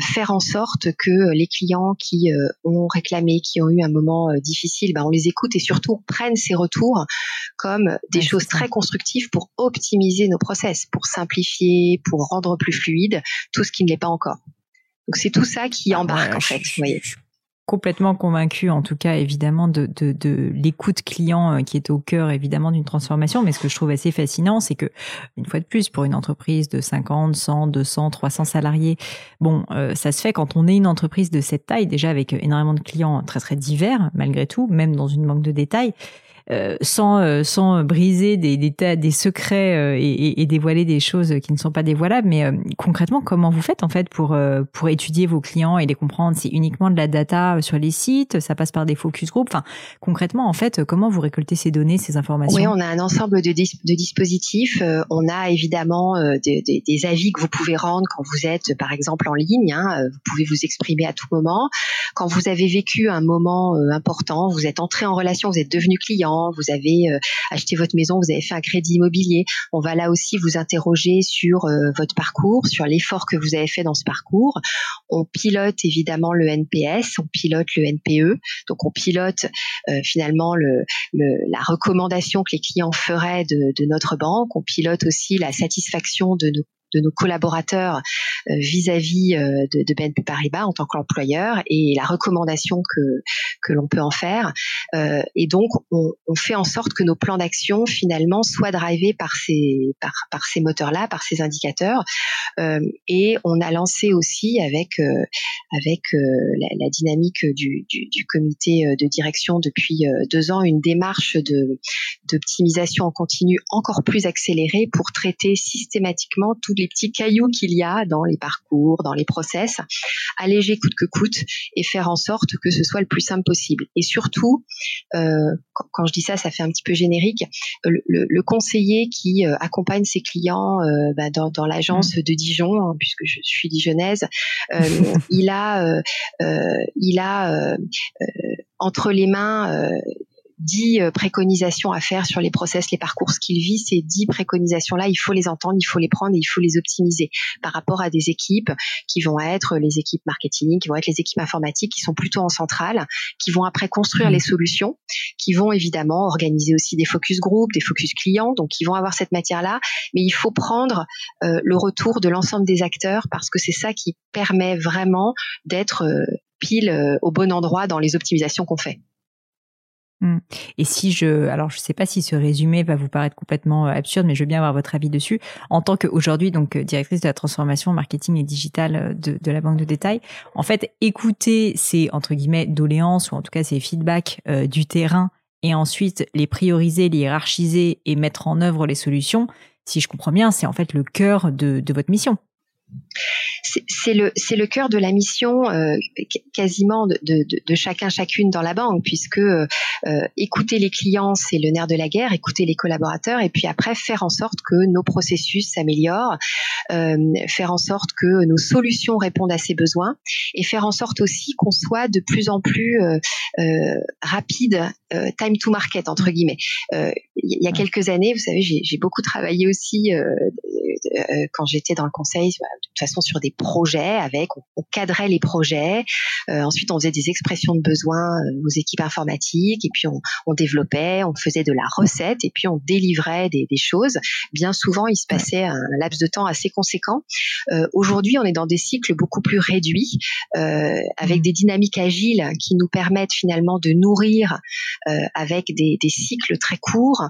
[0.00, 2.30] faire en sorte que les clients qui
[2.64, 6.36] ont réclamé, qui ont eu un moment difficile, ben, on les écoute et surtout prennent
[6.36, 7.04] ces retours
[7.56, 13.22] comme des choses très constructives pour optimiser nos process, pour simplifier, pour rendre plus fluide
[13.52, 14.38] tout ce qui ne l'est pas encore.
[15.08, 16.58] Donc c'est tout ça qui ah, embarque en fait.
[16.58, 17.02] vous voyez
[17.66, 21.98] complètement convaincu, en tout cas évidemment de, de, de l'écoute client euh, qui est au
[21.98, 23.42] cœur évidemment d'une transformation.
[23.42, 24.86] Mais ce que je trouve assez fascinant, c'est que
[25.36, 28.96] une fois de plus, pour une entreprise de 50, 100, 200, 300 salariés,
[29.40, 32.32] bon, euh, ça se fait quand on est une entreprise de cette taille, déjà avec
[32.32, 35.92] énormément de clients très très divers malgré tout, même dans une manque de détails.
[36.52, 41.34] Euh, sans euh, sans briser des des, des secrets euh, et, et, dévoiler des choses
[41.42, 42.28] qui ne sont pas dévoilables.
[42.28, 42.44] Mais
[42.76, 44.36] concrètement, comment vous faites en fait pour
[44.72, 46.36] pour étudier vos clients et les comprendre?
[46.36, 48.38] C'est uniquement de la data sur les sites?
[48.38, 49.64] Ça passe par des focus group Enfin,
[50.00, 52.56] concrètement, en fait, comment vous récoltez ces données, ces informations?
[52.56, 54.80] Oui, on a un ensemble de, de dispositifs.
[55.10, 58.92] on a évidemment des, des, des, avis que vous pouvez rendre quand vous êtes, par
[58.92, 59.72] exemple, en ligne.
[59.72, 61.68] Hein, vous pouvez vous exprimer à tout moment.
[62.14, 65.98] Quand vous avez vécu un moment important, vous êtes entré en relation, vous êtes devenu
[65.98, 67.18] client vous avez euh,
[67.50, 69.44] acheté votre maison, vous avez fait un crédit immobilier.
[69.72, 73.66] On va là aussi vous interroger sur euh, votre parcours, sur l'effort que vous avez
[73.66, 74.60] fait dans ce parcours.
[75.08, 79.46] On pilote évidemment le NPS, on pilote le NPE, donc on pilote
[79.88, 84.54] euh, finalement le, la recommandation que les clients feraient de, de notre banque.
[84.56, 86.62] On pilote aussi la satisfaction de nos
[86.96, 88.00] de nos collaborateurs
[88.48, 93.00] euh, vis-à-vis euh, de, de, BNP Paribas en tant qu'employeur et la recommandation que
[93.62, 94.52] que l'on peut en faire.
[94.94, 99.32] Euh, et donc, on, fait en sorte que nos plans d'action finalement soient drivés par
[99.32, 102.04] ces par, par ces moteurs-là, par ces indicateurs.
[103.08, 104.98] Et on a lancé aussi avec
[105.76, 111.36] avec la, dynamique du, du, du, comité de direction depuis deux ans une démarche
[112.30, 117.82] d'optimisation en continu encore plus accélérée pour traiter systématiquement tous les petits cailloux qu'il y
[117.82, 119.80] a dans les parcours, dans les process,
[120.36, 123.86] alléger coûte que coûte et faire en sorte que ce soit le plus simple possible.
[123.96, 124.64] Et surtout,
[125.14, 127.44] euh, quand, je dis ça, ça fait un petit peu générique,
[127.84, 132.22] le, conseiller qui euh, accompagne ses clients euh, bah, dans, l'agence mmh.
[132.22, 134.26] de Dijon, hein, puisque je suis dijonnaise,
[135.30, 136.02] il a,
[136.96, 137.76] il a
[138.78, 139.90] entre les mains
[140.58, 145.08] dix euh, préconisations à faire sur les process, les parcours qu'il vit, ces dix préconisations-là,
[145.08, 147.30] il faut les entendre, il faut les prendre et il faut les optimiser
[147.62, 148.70] par rapport à des équipes
[149.08, 152.40] qui vont être les équipes marketing, qui vont être les équipes informatiques, qui sont plutôt
[152.40, 153.06] en centrale,
[153.38, 154.98] qui vont après construire les solutions,
[155.38, 159.14] qui vont évidemment organiser aussi des focus group, des focus clients, donc qui vont avoir
[159.14, 159.80] cette matière-là,
[160.14, 161.06] mais il faut prendre
[161.44, 165.34] euh, le retour de l'ensemble des acteurs parce que c'est ça qui permet vraiment
[165.64, 166.24] d'être euh,
[166.58, 168.98] pile au bon endroit dans les optimisations qu'on fait.
[170.20, 170.38] Mmh.
[170.78, 173.90] Et si je, alors je sais pas si ce résumé va vous paraître complètement euh,
[173.90, 175.40] absurde, mais je veux bien avoir votre avis dessus.
[175.68, 179.50] En tant qu'aujourd'hui donc euh, directrice de la transformation marketing et digital euh, de, de
[179.52, 180.22] la banque de détail,
[180.54, 185.30] en fait, écouter ces entre guillemets doléances ou en tout cas ces feedbacks du terrain
[185.62, 189.48] et ensuite les prioriser, les hiérarchiser et mettre en œuvre les solutions.
[189.84, 192.38] Si je comprends bien, c'est en fait le cœur de, de votre mission
[193.88, 195.96] c'est le cœur de la mission euh,
[196.54, 199.66] quasiment de, de, de, chacun chacune dans la banque puisque euh,
[200.36, 203.94] écouter les clients c'est le nerf de la guerre écouter les collaborateurs et puis après
[203.94, 206.38] faire en sorte que nos processus s'améliorent
[206.92, 207.16] euh,
[207.48, 210.16] faire en sorte que nos solutions répondent à ces besoins
[210.54, 212.98] et faire en sorte aussi qu'on soit de plus en plus
[214.22, 216.56] rapide time to market entre guillemets.
[216.92, 220.10] Il y a quelques années vous savez j'ai beaucoup travaillé aussi
[221.52, 225.28] quand j'étais dans le conseil bah, de toute façon sur des projets avec, on, cadrait
[225.28, 226.04] les projets,
[226.48, 230.20] euh, ensuite on faisait des expressions de besoins euh, aux équipes informatiques, et puis on,
[230.46, 234.18] on, développait, on faisait de la recette, et puis on délivrait des, des choses.
[234.52, 237.22] Bien souvent, il se passait un laps de temps assez conséquent.
[237.72, 240.18] Euh, Aujourd'hui, on est dans des cycles beaucoup plus réduits,
[240.56, 241.42] euh, avec mmh.
[241.42, 244.58] des dynamiques agiles qui nous permettent finalement de nourrir
[245.34, 247.28] avec des, des, cycles très courts,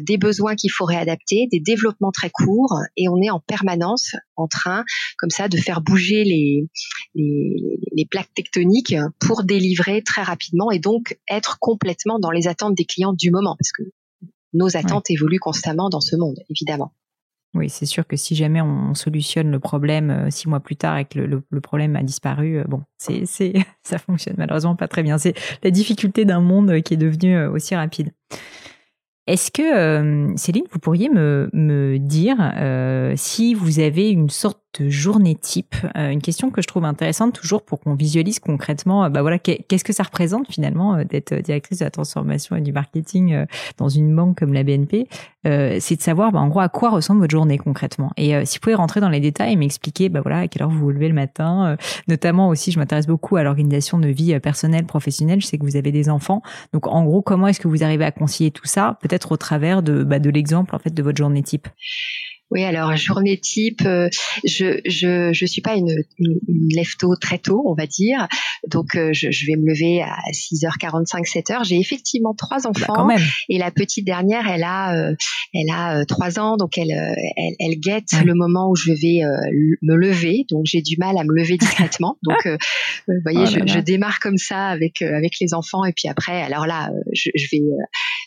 [0.00, 4.48] des besoins qu'il faut réadapter, des développements très courts, et on est en permanence en
[4.48, 4.79] train
[5.18, 6.66] comme ça de faire bouger les,
[7.14, 12.84] les, plaques tectoniques pour délivrer très rapidement et donc être complètement dans les attentes des
[12.84, 13.82] clients du moment parce que
[14.52, 16.92] nos attentes évoluent constamment dans ce monde, évidemment.
[17.54, 20.98] Oui, c'est sûr que si jamais on solutionne le problème euh, six mois plus tard
[20.98, 25.02] et que le, problème a disparu, euh, bon, c'est, c'est, ça fonctionne malheureusement pas très
[25.02, 25.18] bien.
[25.18, 28.12] C'est la difficulté d'un monde qui est devenu euh, aussi rapide.
[29.26, 32.36] Est-ce que, Céline, vous pourriez me, me dire
[33.16, 35.74] si vous avez une sorte journée type.
[35.96, 39.38] Euh, une question que je trouve intéressante toujours pour qu'on visualise concrètement, euh, bah voilà,
[39.38, 43.44] qu'est-ce que ça représente finalement euh, d'être directrice de la transformation et du marketing
[43.78, 45.06] dans une banque comme la BNP.
[45.44, 48.12] c'est de savoir, bah, en gros, à quoi ressemble votre journée concrètement.
[48.16, 50.70] Et si vous pouvez rentrer dans les détails et m'expliquer, bah voilà, à quelle heure
[50.70, 51.76] vous vous levez le matin.
[52.08, 55.40] notamment aussi, je m'intéresse beaucoup à l'organisation de vie personnelle, professionnelle.
[55.40, 56.42] Je sais que vous avez des enfants,
[56.72, 59.82] donc en gros, comment est-ce que vous arrivez à concilier tout ça, peut-être au travers
[59.82, 61.68] de, bah, de l'exemple en fait de votre journée type?
[62.50, 64.08] Oui, alors journée type, euh,
[64.44, 68.26] je je je suis pas une, une, lève tôt très tôt, on va dire.
[68.66, 71.64] Donc euh, je, je, vais me lever à 6h45 7h.
[71.64, 73.08] J'ai effectivement trois bah, enfants
[73.48, 75.14] et la petite dernière, elle a euh,
[75.54, 79.20] elle a trois ans, donc elle elle, elle guette le moment où je vais
[79.82, 80.44] me lever.
[80.50, 82.18] Donc j'ai du mal à me lever discrètement.
[82.22, 82.46] donc
[83.06, 86.42] vous voyez, oh je, je, démarre comme ça avec avec les enfants et puis après,
[86.42, 87.62] alors là, je, je vais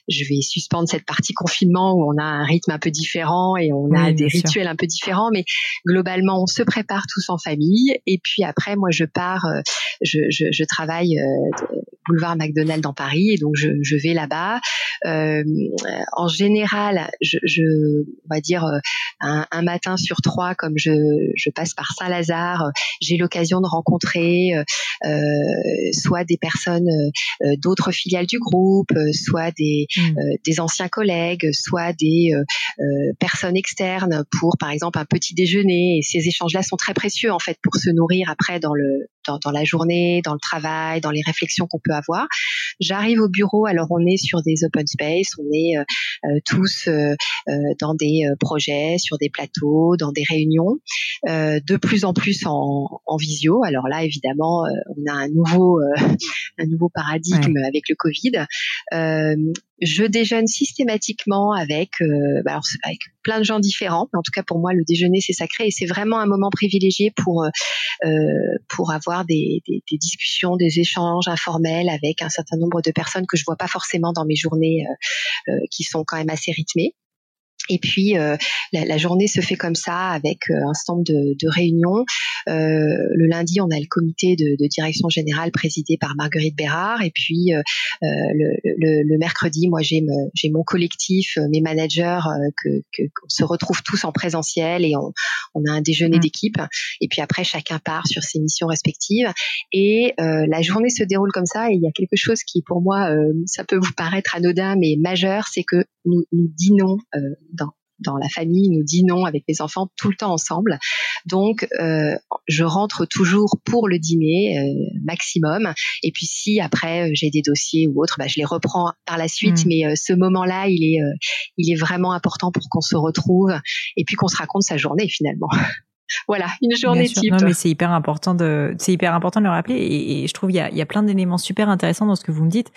[0.08, 3.72] je vais suspendre cette partie confinement où on a un rythme un peu différent et
[3.74, 5.46] on a des rituels un peu différents, mais
[5.86, 7.98] globalement, on se prépare tous en famille.
[8.06, 9.62] Et puis après, moi, je pars, euh,
[10.02, 11.76] je, je, je travaille euh,
[12.08, 14.60] boulevard McDonald dans Paris, et donc je, je vais là-bas.
[15.06, 15.44] Euh,
[16.14, 17.62] en général, je, je,
[18.26, 18.66] on va dire
[19.20, 20.92] un, un, matin sur trois, comme je,
[21.36, 24.52] je passe par Saint-Lazare, j'ai l'occasion de rencontrer
[25.06, 25.20] euh,
[25.92, 26.88] soit des personnes
[27.58, 30.16] d'autres filiales du groupe, soit des, mmh.
[30.46, 32.32] des anciens collègues, soit des
[33.20, 35.98] personnes externes pour, par exemple, un petit déjeuner.
[35.98, 39.40] Et ces échanges-là sont très précieux, en fait, pour se nourrir après dans le dans,
[39.44, 42.28] dans la journée, dans le travail, dans les réflexions qu'on peut avoir.
[42.80, 45.84] J'arrive au bureau, alors on est sur des open space, on est euh,
[46.26, 47.16] euh, tous euh,
[47.80, 50.80] dans des projets, sur des plateaux, dans des réunions,
[51.26, 53.64] de plus en plus en, en visio.
[53.64, 55.80] Alors là, évidemment, on a un nouveau
[56.60, 58.46] un nouveau paradigme avec le Covid
[59.82, 64.08] je déjeune systématiquement avec, euh, bah, avec plein de gens différents.
[64.14, 67.12] En tout cas, pour moi, le déjeuner, c'est sacré et c'est vraiment un moment privilégié
[67.12, 67.50] pour, euh,
[68.06, 68.10] euh,
[68.70, 69.62] pour avoir des,
[69.92, 74.14] discussions, des échanges informels avec un certain nombre de personnes que je vois pas forcément
[74.14, 74.86] dans mes journées
[75.72, 76.96] qui sont quand même assez rythmées.
[77.70, 78.36] Et puis euh,
[78.74, 82.04] la, la, journée se fait comme ça avec euh, un stand de, de réunions.
[82.50, 87.02] Euh, le lundi, on a le comité de, de, direction générale présidé par Marguerite Bérard.
[87.04, 87.62] Et puis euh,
[88.04, 90.04] euh le, le, le, mercredi, moi j'ai
[90.34, 92.20] j'ai mon collectif, mes managers,
[92.62, 95.14] que, que qu'on se retrouve tous en présentiel et on,
[95.54, 96.22] on a un déjeuner mmh.
[96.22, 96.58] d'équipe.
[97.00, 99.32] Et puis après, chacun part sur ses missions respectives.
[99.72, 101.72] Et la journée se déroule comme ça.
[101.72, 103.10] Et il y a quelque chose qui, pour moi,
[103.46, 106.98] ça peut vous paraître anodin, mais majeur, c'est que nous, nous dînons
[107.54, 107.63] dans,
[108.04, 110.80] dans la famille, nous dînons avec les enfants tout le temps ensemble.
[111.26, 112.16] Donc, euh,
[112.48, 114.64] je rentre toujours pour le dîner euh,
[115.04, 115.74] maximum.
[116.04, 119.18] Et puis, si après euh, j'ai des dossiers ou autres, bah, je les reprends par
[119.18, 119.66] la suite.
[119.66, 119.68] Mm.
[119.68, 121.00] Mais ce moment-là, il est,
[121.58, 123.52] il est vraiment important pour qu'on se retrouve
[123.98, 125.50] et puis qu'on se raconte sa journée finalement.
[126.28, 127.32] voilà, une journée type.
[127.32, 129.76] Non, mais c'est hyper important de, c'est hyper important de le rappeler.
[129.76, 132.24] Et, et je trouve il y a, y a plein d'éléments super intéressants dans ce
[132.24, 132.72] que vous me dites.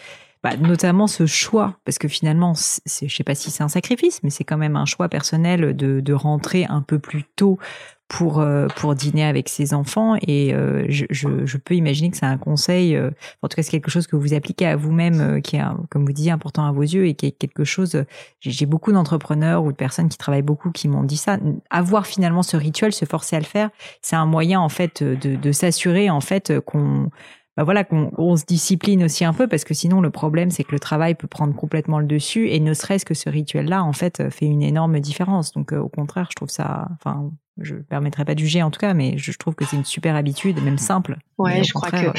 [0.47, 4.30] Bah, notamment ce choix, parce que finalement, je sais pas si c'est un sacrifice, mais
[4.30, 7.59] c'est quand même un choix personnel de, rentrer un peu plus tôt
[8.07, 10.14] pour euh, pour dîner avec ses enfants.
[10.22, 13.11] Et euh, je, je, je, peux imaginer que c'est un conseil euh,
[13.42, 16.12] en tout cas c'est quelque chose que vous appliquez à vous-même qui est comme vous
[16.12, 18.05] disiez important à vos yeux et qui est quelque chose
[18.40, 21.38] j'ai beaucoup d'entrepreneurs ou de personnes qui travaillent beaucoup qui m'ont dit ça.
[21.70, 23.70] Avoir finalement ce rituel se forcer à le faire
[24.01, 27.11] c'est un moyen en fait de, de s'assurer en fait qu'on
[27.57, 30.73] bah voilà qu'on se discipline aussi un peu parce que sinon le problème c'est que
[30.73, 33.93] le travail peut prendre complètement le dessus et ne serait-ce que ce rituel là en
[33.93, 38.25] fait fait une énorme différence donc euh, au contraire je trouve ça enfin je permettrai
[38.25, 40.79] pas de juger en tout cas, mais je trouve que c'est une super habitude, même
[40.79, 41.19] simple.
[41.39, 42.12] Ouais, je crois que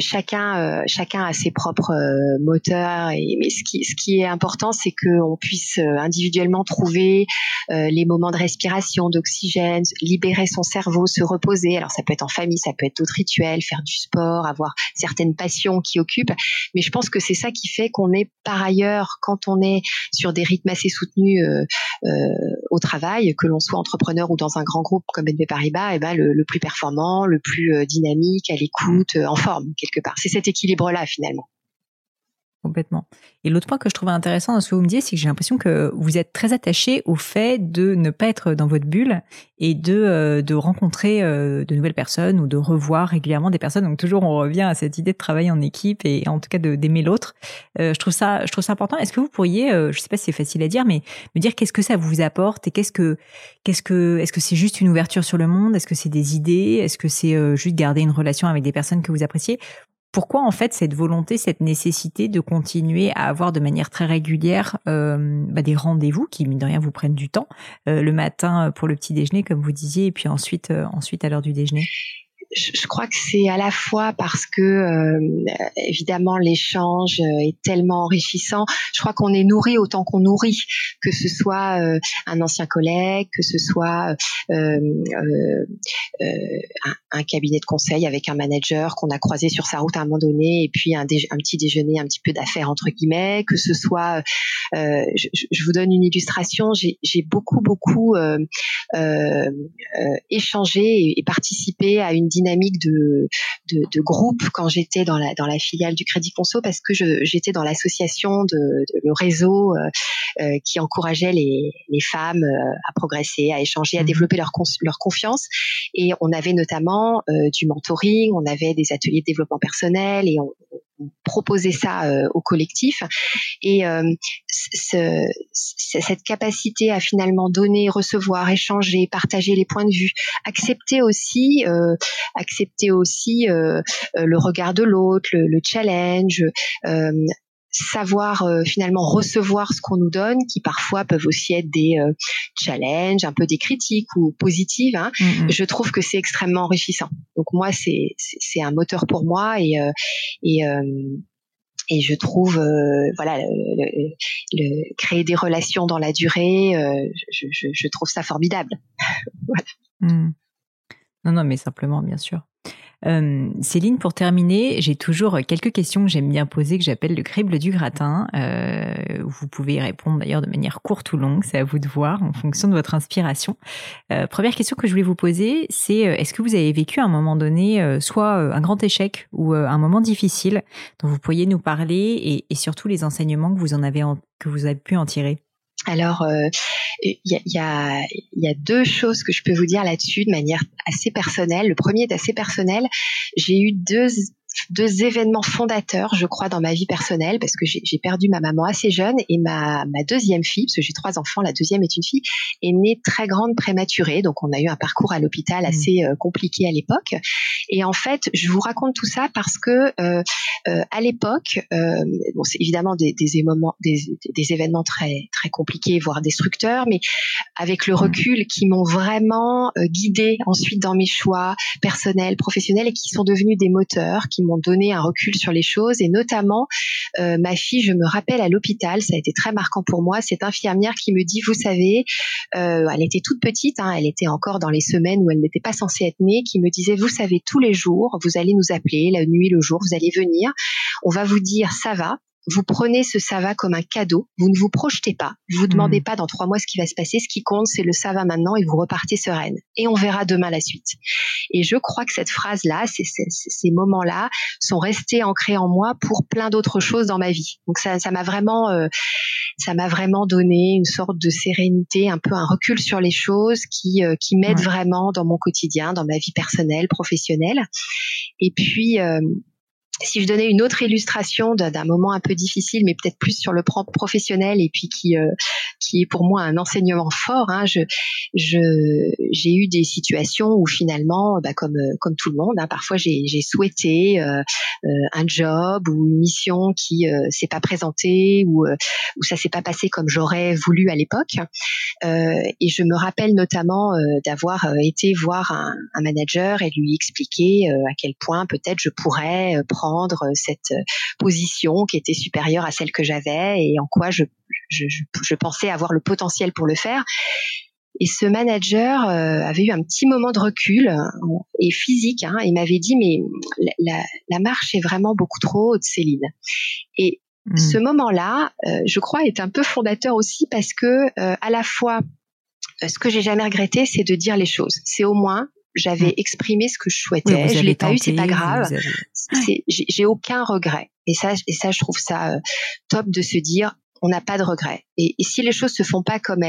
[0.00, 4.24] chacun euh, chacun a ses propres euh, moteurs et mais ce qui ce qui est
[4.24, 7.26] important, c'est qu'on puisse euh, individuellement trouver
[7.70, 11.78] les moments de respiration, d'oxygène, libérer son cerveau, se reposer.
[11.78, 14.74] Alors ça peut être en famille, ça peut être d'autres rituels, faire du sport, avoir
[14.94, 16.34] certaines passions qui occupent.
[16.74, 19.80] Mais je pense que c'est ça qui fait qu'on est par ailleurs quand on est
[20.12, 21.42] sur des rythmes assez soutenus
[22.70, 25.98] au travail, que l'on soit entrepreneur dans un grand groupe comme BNP Paribas, et eh
[25.98, 27.84] ben le, le, plus performant, le plus euh,
[28.50, 30.14] à l'écoute, euh, en forme quelque part.
[30.16, 31.48] C'est cet équilibre-là finalement.
[32.64, 33.04] Complètement.
[33.44, 35.20] Et l'autre point que je trouvais intéressant dans ce que vous me dites, c'est que
[35.20, 38.86] j'ai l'impression que vous êtes très attaché au fait de ne pas être dans votre
[38.86, 39.20] bulle
[39.58, 43.84] et de, euh, de rencontrer euh, de nouvelles personnes ou de revoir régulièrement des personnes.
[43.84, 46.56] Donc toujours, on revient à cette idée de travailler en équipe et en tout cas
[46.56, 47.34] d'aimer l'autre.
[47.78, 48.96] Euh, je trouve ça, je trouve ça important.
[48.96, 51.02] Est-ce que vous pourriez, je sais pas si c'est facile à dire, mais
[51.34, 53.18] me dire qu'est-ce que ça vous apporte et qu'est-ce que,
[53.62, 55.76] qu'est-ce que, est-ce que c'est juste une ouverture sur le monde?
[55.76, 56.80] Est-ce que c'est des idées?
[56.82, 59.58] Est-ce que c'est juste garder une relation avec des personnes que vous appréciez?
[60.14, 64.78] Pourquoi en fait cette volonté, cette nécessité de continuer à avoir de manière très régulière
[64.86, 67.48] euh, bah, des rendez-vous qui mine de rien vous prennent du temps
[67.88, 71.24] euh, le matin pour le petit déjeuner comme vous disiez et puis ensuite euh, ensuite
[71.24, 71.82] à l'heure du déjeuner?
[72.54, 75.44] Je, crois que c'est à la fois parce que euh,
[75.76, 78.64] évidemment l'échange est tellement enrichissant.
[78.94, 80.58] Je crois qu'on est nourri autant qu'on nourrit,
[81.02, 84.14] que ce soit euh, un ancien collègue, que ce soit
[84.50, 84.80] euh,
[86.84, 90.00] un, un, cabinet de conseil avec un manager qu'on a croisé sur sa route à
[90.00, 93.56] un moment donné, et puis un, petit déjeuner, un petit peu d'affaires entre guillemets, que
[93.56, 94.22] ce soit,
[94.72, 98.14] je, je, vous donne une illustration, j'ai beaucoup beaucoup
[100.30, 103.28] échangé et, et participé à une dynamique de,
[103.72, 106.92] de, de groupe quand j'étais dans la, dans la filiale du Crédit Conso parce que
[106.94, 109.90] j'étais dans l'association de, le réseau euh,
[110.40, 114.06] euh, qui encourageait les, les femmes euh, à progresser, à échanger, à mmh.
[114.06, 115.48] développer leur, leur confiance.
[115.94, 117.22] Et on avait notamment
[117.52, 120.52] du mentoring, on avait des ateliers de développement personnel et on,
[121.24, 123.02] proposer ça euh, au collectif.
[123.62, 124.02] Et euh,
[124.48, 130.12] ce, cette capacité à finalement donner, recevoir, échanger, partager les points de vue,
[130.44, 131.94] accepter aussi, euh,
[132.34, 136.42] accepter aussi le regard de l'autre, le, challenge,
[137.74, 142.12] savoir euh, finalement recevoir ce qu'on nous donne, qui parfois peuvent aussi être des euh,
[142.60, 144.96] challenges, un peu des critiques ou positives.
[144.96, 145.52] Hein, mm-hmm.
[145.52, 147.08] Je trouve que c'est extrêmement enrichissant.
[147.36, 149.90] Donc moi, c'est c'est un moteur pour moi et euh,
[150.42, 150.60] et
[151.90, 152.54] et je trouve
[153.16, 156.72] voilà le, créer des relations dans la durée
[157.30, 158.70] je, je, je trouve ça formidable
[159.46, 159.64] voilà.
[160.00, 160.32] Mm.
[161.26, 162.40] non non mais simplement bien sûr
[163.06, 167.22] euh, Céline, pour terminer, j'ai toujours quelques questions que j'aime bien poser, que j'appelle le
[167.22, 168.26] crible du gratin.
[168.34, 168.94] Euh,
[169.24, 172.22] vous pouvez y répondre d'ailleurs de manière courte ou longue, c'est à vous de voir
[172.22, 173.56] en fonction de votre inspiration.
[174.12, 177.04] Euh, première question que je voulais vous poser, c'est est-ce que vous avez vécu à
[177.04, 180.62] un moment donné soit un grand échec ou un moment difficile
[181.00, 184.02] dont vous pourriez nous parler et, et surtout les enseignements que vous en avez
[184.38, 185.43] que vous avez pu en tirer?
[185.86, 186.48] Alors, euh,
[187.02, 188.00] il y, a,
[188.56, 191.68] deux choses que je peux vous dire là-dessus de manière assez personnelle.
[191.68, 192.84] Le premier est assez personnel.
[193.36, 194.08] J'ai eu deux
[194.70, 198.64] deux événements fondateurs, je crois, dans ma vie personnelle, parce que j'ai perdu ma maman
[198.64, 201.96] assez jeune et ma, ma deuxième fille, parce que j'ai trois enfants, la deuxième est
[201.96, 202.22] une fille,
[202.62, 204.22] est née très grande prématurée.
[204.22, 205.66] Donc, on a eu un parcours à l'hôpital mmh.
[205.66, 207.14] assez euh, compliqué à l'époque.
[207.68, 210.22] Et en fait, je vous raconte tout ça parce que euh,
[210.68, 213.96] euh, à l'époque, bon, c'est évidemment des, des, événements, des,
[214.34, 217.00] des, événements très très compliqués, voire destructeurs, mais
[217.56, 217.96] avec le mmh.
[217.96, 223.58] recul, qui m'ont vraiment guidée ensuite dans mes choix personnels, professionnels, et qui sont devenus
[223.58, 226.00] des moteurs, qui m'ont donné un recul sur les choses.
[226.00, 226.66] Et notamment
[227.18, 230.20] euh, ma fille, je me rappelle à l'hôpital, ça a été très marquant pour moi,
[230.20, 232.04] cette infirmière qui me dit, vous savez,
[232.56, 235.60] euh, elle était toute petite, hein, elle était encore dans les semaines où elle n'était
[235.60, 238.74] pas censée être née, qui me disait, vous savez, tous les jours, vous allez nous
[238.74, 240.52] appeler, la nuit, le jour, vous allez venir,
[241.02, 244.48] on va vous dire, ça va, vous prenez ce ça va comme un cadeau, vous
[244.48, 246.04] ne vous projetez pas, vous vous demandez hmm.
[246.04, 248.12] pas dans trois mois ce qui va se passer, ce qui compte c'est le ça
[248.12, 249.56] va maintenant et vous repartez sereine.
[249.76, 250.86] Et on verra demain la suite.
[251.52, 254.30] Et je crois que cette phrase-là, ces, ces, moments-là
[254.60, 257.58] sont restés ancrés en moi pour plein d'autres choses dans ma vie.
[257.66, 258.88] Donc ça, ça m'a vraiment, euh,
[259.58, 263.62] ça m'a vraiment donné une sorte de sérénité, un peu un recul sur les choses
[263.70, 267.62] qui, euh, qui m'aide vraiment dans mon quotidien, dans ma vie personnelle, professionnelle.
[268.40, 269.20] Et puis euh,
[270.02, 273.52] si je donnais une autre illustration d'un moment un peu difficile, mais peut-être plus sur
[273.52, 275.30] le plan professionnel et puis qui euh,
[275.88, 277.80] qui est pour moi un enseignement fort, hein, je
[278.34, 283.42] j'ai eu des situations où finalement, bah, comme comme tout le monde, hein, parfois j'ai
[283.42, 284.42] souhaité euh,
[284.84, 288.64] euh, un job ou une mission qui s'est pas présentée ou
[289.16, 291.36] où ça s'est pas passé comme j'aurais voulu à l'époque.
[292.04, 293.92] et je me rappelle notamment
[294.24, 299.54] d'avoir été voir un, un, manager et lui expliquer à quel point peut-être je pourrais
[299.68, 300.82] prendre euh, cette euh,
[301.18, 304.24] position qui était supérieure à celle que j'avais et en quoi je,
[304.68, 307.04] je, je, pensais avoir le potentiel pour le faire.
[308.00, 310.92] Et ce manager euh, avait eu un petit moment de recul
[311.60, 312.24] et physique.
[312.24, 313.18] Hein, il m'avait dit mais
[313.78, 316.32] la, la, marche est vraiment beaucoup trop haute, Céline.
[316.98, 317.56] Et hmm.
[317.56, 318.52] ce moment-là,
[318.84, 322.00] je crois, est un peu fondateur aussi parce que à la fois
[322.82, 324.80] ce que j'ai jamais regretté, c'est de dire les choses.
[324.84, 326.14] C'est au moins j'avais mm.
[326.18, 327.48] exprimé ce que je souhaitais.
[327.48, 328.70] je l'ai pas eu, c'est pas grave.
[329.68, 330.90] J'ai aucun regret.
[331.06, 332.38] Et ça, et ça, je trouve ça euh,
[332.88, 334.84] top de se dire, on n'a pas de regret.
[334.98, 336.42] Et, si les choses se font pas comme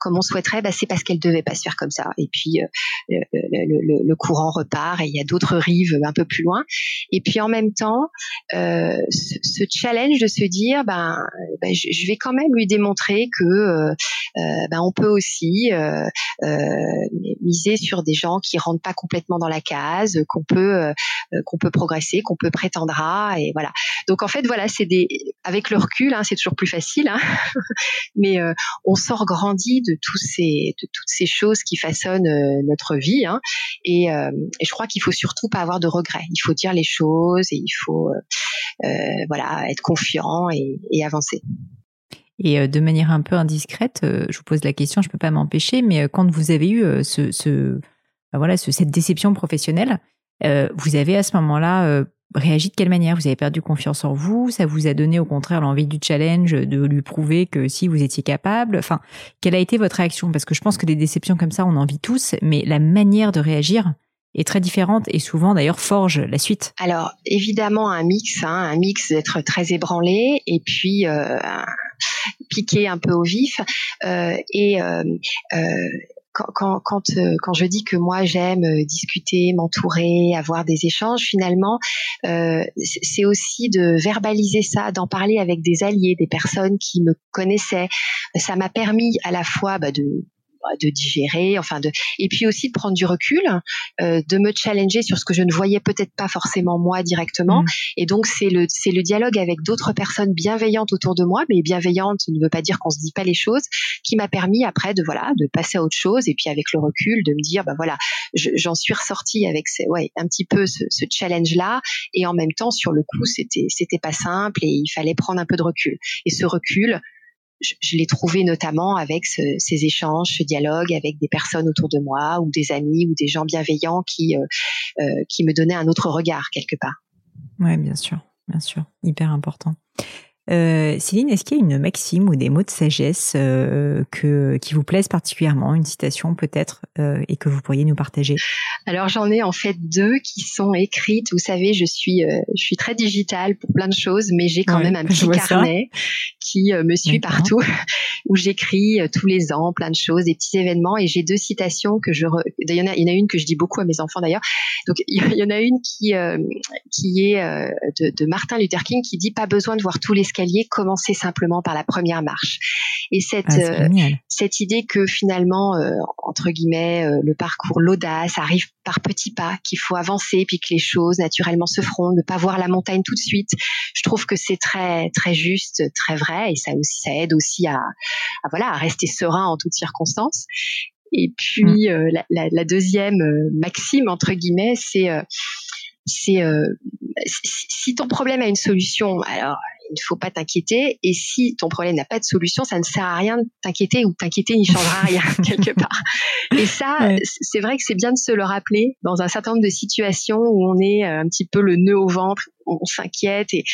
[0.00, 2.10] comme on souhaiterait, bah, c'est parce qu'elles devaient pas se faire comme ça.
[2.18, 2.60] Et puis
[3.08, 6.64] le, le, courant repart et il y a d'autres rives un peu plus loin.
[7.12, 8.08] Et puis en même temps,
[8.52, 11.16] ce, ce, challenge de se dire, ben,
[11.62, 13.94] ben je, vais quand même lui démontrer que
[14.36, 15.70] ben peut aussi
[17.40, 20.92] miser sur des gens qui rentrent pas complètement dans la case, qu'on peut
[21.72, 23.72] progresser, qu'on peut prétendre à, et voilà.
[24.08, 25.08] Donc en fait voilà, c'est des
[25.44, 27.18] avec le recul, hein, c'est toujours plus facile, hein,
[28.16, 28.52] mais euh,
[28.84, 30.20] on sort grandi de toutes
[31.06, 33.40] ces choses qui façonnent euh, notre vie, hein,
[33.84, 36.24] et, euh, et, je crois qu'il faut surtout pas avoir de regrets.
[36.30, 38.10] Il faut dire les choses et il faut
[39.28, 41.42] voilà être confiant et, avancer.
[42.38, 45.82] Et de manière un peu indiscrète, je vous pose la question, je peux pas m'empêcher,
[45.82, 47.78] mais quand vous avez eu ce,
[48.32, 49.98] ben voilà, ce, cette déception professionnelle,
[50.42, 52.04] vous avez à ce moment-là
[52.34, 53.16] réagi de quelle manière?
[53.16, 54.50] Vous avez perdu confiance en vous?
[54.50, 58.02] Ça vous a donné au contraire l'envie du challenge, de lui prouver que si vous
[58.02, 58.76] étiez capable?
[58.78, 59.00] Enfin,
[59.40, 60.30] quelle a été votre réaction?
[60.32, 62.78] Parce que je pense que des déceptions comme ça, on en vit tous, mais la
[62.78, 63.94] manière de réagir
[64.34, 66.72] est très différente et souvent d'ailleurs forge la suite.
[66.78, 71.38] Alors évidemment un mix, hein, un mix d'être très ébranlé et puis euh,
[72.48, 73.60] piqué un peu au vif
[74.04, 75.02] euh, et euh,
[76.32, 81.22] quand, quand, euh, quand, je dis que moi j'aime euh, discuter, m'entourer, avoir des échanges,
[81.22, 81.78] finalement,
[82.24, 87.14] euh, c'est aussi de verbaliser ça, d'en parler avec des alliés, des personnes qui me
[87.30, 87.88] connaissaient.
[88.36, 90.24] Ça m'a permis à la fois bah, de
[90.82, 93.42] de digérer, enfin de, et puis aussi de prendre du recul,
[94.00, 97.62] euh, de me challenger sur ce que je ne voyais peut-être pas forcément moi directement.
[97.62, 97.66] Mmh.
[97.98, 101.62] Et donc c'est le c'est le dialogue avec d'autres personnes bienveillantes autour de moi, mais
[101.62, 103.62] bienveillante ne veut pas dire qu'on se dit pas les choses,
[104.04, 106.80] qui m'a permis après de voilà de passer à autre chose et puis avec le
[106.80, 107.96] recul de me dire bah voilà
[108.34, 111.80] j'en suis ressortie avec ces, ouais un petit peu ce, ce challenge là
[112.14, 115.40] et en même temps sur le coup c'était c'était pas simple et il fallait prendre
[115.40, 117.00] un peu de recul et ce recul
[117.60, 122.40] je, l'ai trouvé notamment avec ces échanges, ce dialogue avec des personnes autour de moi
[122.40, 124.44] ou des amis ou des gens bienveillants qui euh,
[125.00, 127.04] euh, qui me donnaient un autre regard quelque part.
[127.58, 129.74] Ouais, bien sûr, bien sûr, hyper important.
[130.50, 134.58] Euh, Céline, est-ce qu'il y a une maxime ou des mots de sagesse euh, que,
[134.60, 138.34] qui vous plaisent particulièrement, une citation peut-être, euh, et que vous pourriez nous partager?
[138.86, 141.28] Alors j'en ai en fait deux qui sont écrites.
[141.30, 142.22] Vous savez, je suis,
[142.54, 145.90] je suis très digitale pour plein de choses, mais j'ai quand même un petit carnet
[146.40, 147.60] qui me suit partout,
[148.26, 152.00] où j'écris tous les ans plein de choses, des petits événements, et j'ai deux citations
[152.00, 152.26] que je.
[152.58, 154.00] Il y en a, il y en a une que je dis beaucoup à mes
[154.00, 154.40] enfants d'ailleurs.
[154.88, 156.12] Donc il y en a une qui
[156.90, 157.40] qui est
[158.00, 160.24] de, de Martin Luther King qui dit pas besoin de voir tous les
[160.68, 162.58] commencer simplement par la première marche.
[163.10, 163.88] Et cette ah, euh,
[164.28, 169.58] cette idée que finalement euh, entre guillemets euh, le parcours l'audace arrive par petits pas,
[169.64, 173.02] qu'il faut avancer puis que les choses naturellement se feront, ne pas voir la montagne
[173.04, 173.50] tout de suite.
[173.94, 177.66] Je trouve que c'est très très juste, très vrai et ça aussi ça aide aussi
[177.66, 180.46] à, à voilà à rester serein en toutes circonstances.
[181.12, 182.08] Et puis mm.
[182.12, 183.18] la, la, la, deuxième
[183.52, 185.08] maxime entre guillemets, c'est
[186.06, 186.42] c'est
[187.26, 189.58] si ton problème a une solution, alors
[189.90, 190.98] il ne faut pas t'inquiéter.
[191.02, 194.04] Et si ton problème n'a pas de solution, ça ne sert à rien de t'inquiéter
[194.04, 196.00] ou t'inquiéter n'y changera rien quelque part.
[196.56, 199.64] Et ça, c'est vrai que c'est bien de se le rappeler dans un certain nombre
[199.64, 203.52] de situations où on est euh, un petit peu le nœud au ventre, on s'inquiète
[203.52, 203.64] et,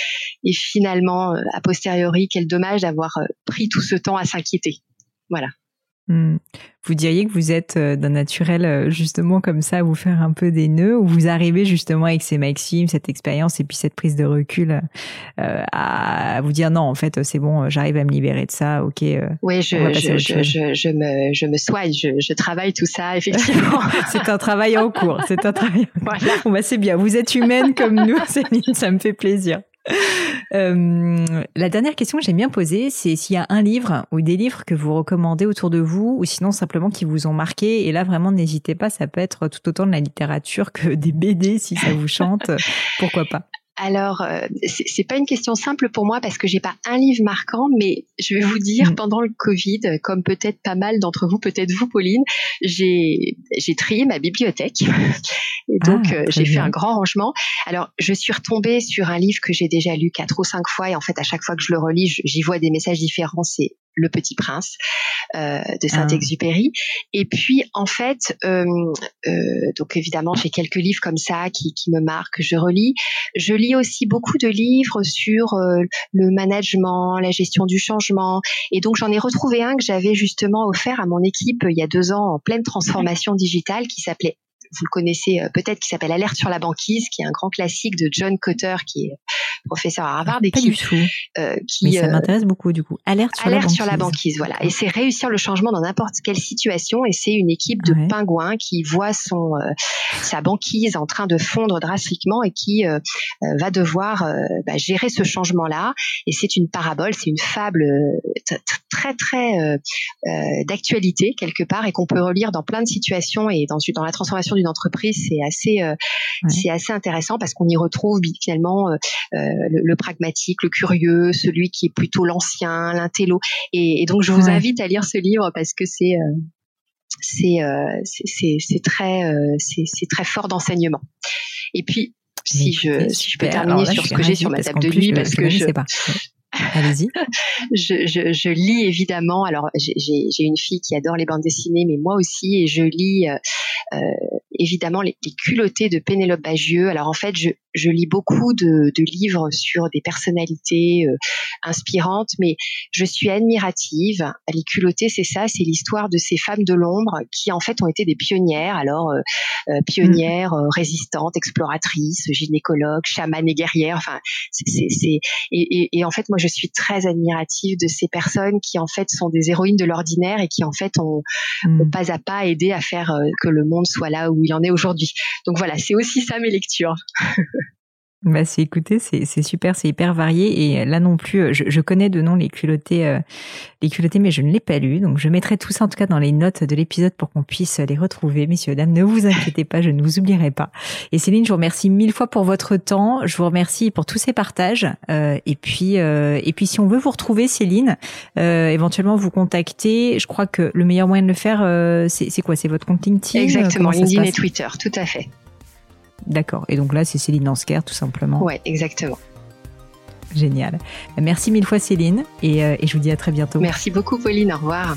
[0.45, 4.79] et finalement, euh, a posteriori, quel dommage d'avoir euh, pris tout ce temps à s'inquiéter.
[5.29, 5.49] Voilà.
[6.09, 6.37] Hmm.
[6.85, 10.23] Vous diriez que vous êtes euh, d'un naturel euh, justement comme ça à vous faire
[10.23, 13.77] un peu des nœuds ou vous arrivez justement avec ces maximes, cette expérience et puis
[13.77, 14.83] cette prise de recul
[15.41, 18.85] euh, à vous dire non en fait c'est bon j'arrive à me libérer de ça
[18.85, 19.03] ok
[19.43, 23.81] oui je, je, je, je, me je me soigne je, je travaille tout ça effectivement
[24.13, 26.35] c'est un travail en cours c'est un travail voilà.
[26.45, 29.61] bon bah c'est bien vous êtes humaine comme nous Céline ça me fait plaisir
[30.55, 31.25] euh,
[31.55, 34.37] la dernière question que j'aime bien poser, c'est s'il y a un livre ou des
[34.37, 37.87] livres que vous recommandez autour de vous, ou sinon simplement qui vous ont marqué.
[37.87, 41.13] Et là, vraiment, n'hésitez pas, ça peut être tout autant de la littérature que des
[41.13, 42.51] BD si ça vous chante.
[42.99, 43.49] Pourquoi pas?
[43.77, 47.23] Alors, euh, c'est pas une question simple pour moi parce que j'ai pas un livre
[47.23, 48.95] marquant, mais je vais vous dire, mm.
[48.95, 52.23] pendant le Covid, comme peut-être pas mal d'entre vous, peut-être vous, Pauline,
[52.63, 54.83] j'ai j'ai trié ma bibliothèque
[55.69, 57.35] et donc ah, euh, j'ai fait un grand rangement.
[57.67, 60.91] Alors, je suis retombée sur un livre que j'ai déjà lu quatre ou cinq fois
[60.91, 63.43] et en fait, à chaque fois que je le relis, j'y vois des messages différents.
[63.43, 64.77] C'est le Petit Prince
[65.35, 66.73] euh, de Saint-Exupéry.
[67.13, 68.65] Et puis en fait, euh,
[69.27, 69.33] euh,
[69.79, 72.95] donc évidemment j'ai quelques livres comme ça qui, qui me marquent, je relis.
[73.35, 75.83] Je lis aussi beaucoup de livres sur euh,
[76.13, 78.41] le management, la gestion du changement.
[78.71, 81.83] Et donc j'en ai retrouvé un que j'avais justement offert à mon équipe il y
[81.83, 84.37] a deux ans en pleine transformation digitale qui s'appelait
[84.73, 87.49] vous le connaissez euh, peut-être, qui s'appelle Alerte sur la banquise, qui est un grand
[87.51, 89.13] classique de John Cotter, qui est
[89.65, 90.95] professeur à Harvard et Pas qui, du tout.
[91.39, 91.61] euh, Mais
[91.91, 92.99] qui ça euh, m'intéresse beaucoup du coup.
[93.05, 93.77] Alerte sur alerte la banquise.
[93.77, 94.57] sur la banquise, voilà.
[94.63, 97.05] Et c'est réussir le changement dans n'importe quelle situation.
[97.05, 98.09] Et c'est une équipe de Ouais.
[98.09, 99.71] pingouins qui voit son euh,
[100.23, 102.85] sa banquise en train de fondre drastiquement et qui
[103.61, 104.25] va devoir
[104.67, 105.95] bah, gérer ce changement-là.
[106.27, 107.85] Et c'est une parabole, c'est une fable
[108.91, 109.79] très très
[110.67, 114.13] d'actualité quelque part et qu'on peut relire dans plein de situations et dans dans la
[114.13, 115.27] transformation d'une entreprise.
[115.29, 115.95] C'est assez euh,
[116.43, 116.51] Ouais.
[116.51, 118.97] c'est assez intéressant parce qu'on y retrouve finalement euh,
[119.35, 119.39] euh,
[119.71, 123.39] le, le pragmatique, le curieux, celui qui est plutôt l'ancien, l'intello.
[123.73, 124.53] Et, et donc je vous Ouais.
[124.53, 126.17] invite à lire ce livre parce que c'est
[127.21, 127.59] c'est
[128.05, 129.23] c'est- très
[129.59, 131.01] c'est très fort d'enseignement.
[131.75, 134.51] Et puis si je si je peux terminer là, sur je ce que j'ai sur
[134.51, 135.85] ma table de nuit je- parce je que connaissais je pas.
[136.75, 137.09] Allez-y.
[137.75, 139.45] je, je, je lis évidemment.
[139.45, 143.29] Alors j'ai une fille qui adore les bandes dessinées, mais moi aussi, et je lis
[143.29, 143.37] euh,
[143.95, 146.89] euh, évidemment les, les culottés de Pénélope Bagieux.
[146.89, 151.17] Alors en fait, je, je lis beaucoup de, de livres sur des personnalités euh,
[151.63, 152.57] inspirantes, mais
[152.91, 154.33] je suis admirative.
[154.53, 157.89] Les culottés, c'est ça, c'est l'histoire de ces femmes de l'ombre qui en fait ont
[157.89, 158.77] été des pionnières.
[158.77, 159.21] Alors euh,
[159.69, 163.97] euh, pionnières, euh, résistantes, exploratrices, gynécologues, chamanes et guerrières.
[163.99, 164.19] Enfin,
[164.51, 164.67] c'est
[165.03, 165.21] et,
[165.51, 169.09] et, et en fait, moi, je suis très admirative de ces personnes qui, en fait,
[169.11, 171.23] sont des héroïnes de l'ordinaire et qui, en fait, ont,
[171.65, 171.81] Hmm.
[171.81, 174.53] ont pas à pas aidé à faire euh, que le monde soit là où il
[174.53, 175.13] en est aujourd'hui.
[175.47, 176.95] Donc voilà, c'est aussi ça mes lectures.
[178.23, 181.81] Bah, c'est écoutez, c'est super, c'est hyper varié et là non plus, euh, je, je
[181.83, 183.21] connais de nom les culottés, euh,
[183.83, 185.99] les culottés, mais je ne l'ai pas lu, donc je mettrai tout ça en tout
[185.99, 188.91] cas dans les notes de l'épisode pour qu'on puisse les retrouver, messieurs dames.
[188.91, 190.73] Ne vous inquiétez pas, je ne vous oublierai pas.
[191.13, 194.19] Et Céline, je vous remercie mille fois pour votre temps, je vous remercie pour tous
[194.19, 197.97] ces partages euh, et puis euh, et puis si on veut vous retrouver, Céline,
[198.39, 200.19] euh, éventuellement vous contacter.
[200.19, 202.57] Je crois que le meilleur moyen de le faire, euh, c'est quoi?
[202.57, 203.45] C'est votre compte LinkedIn?
[203.45, 205.29] Exactement, LinkedIn et Twitter, tout à fait.
[206.27, 206.65] D'accord.
[206.69, 208.43] Et donc là, c'est Céline Lansker, tout simplement.
[208.43, 209.19] Ouais, exactement.
[210.35, 210.79] Génial.
[211.21, 213.61] Merci mille fois Céline et, euh, et je vous dis à très bientôt.
[213.61, 214.53] Merci beaucoup, Pauline.
[214.53, 214.97] Au revoir.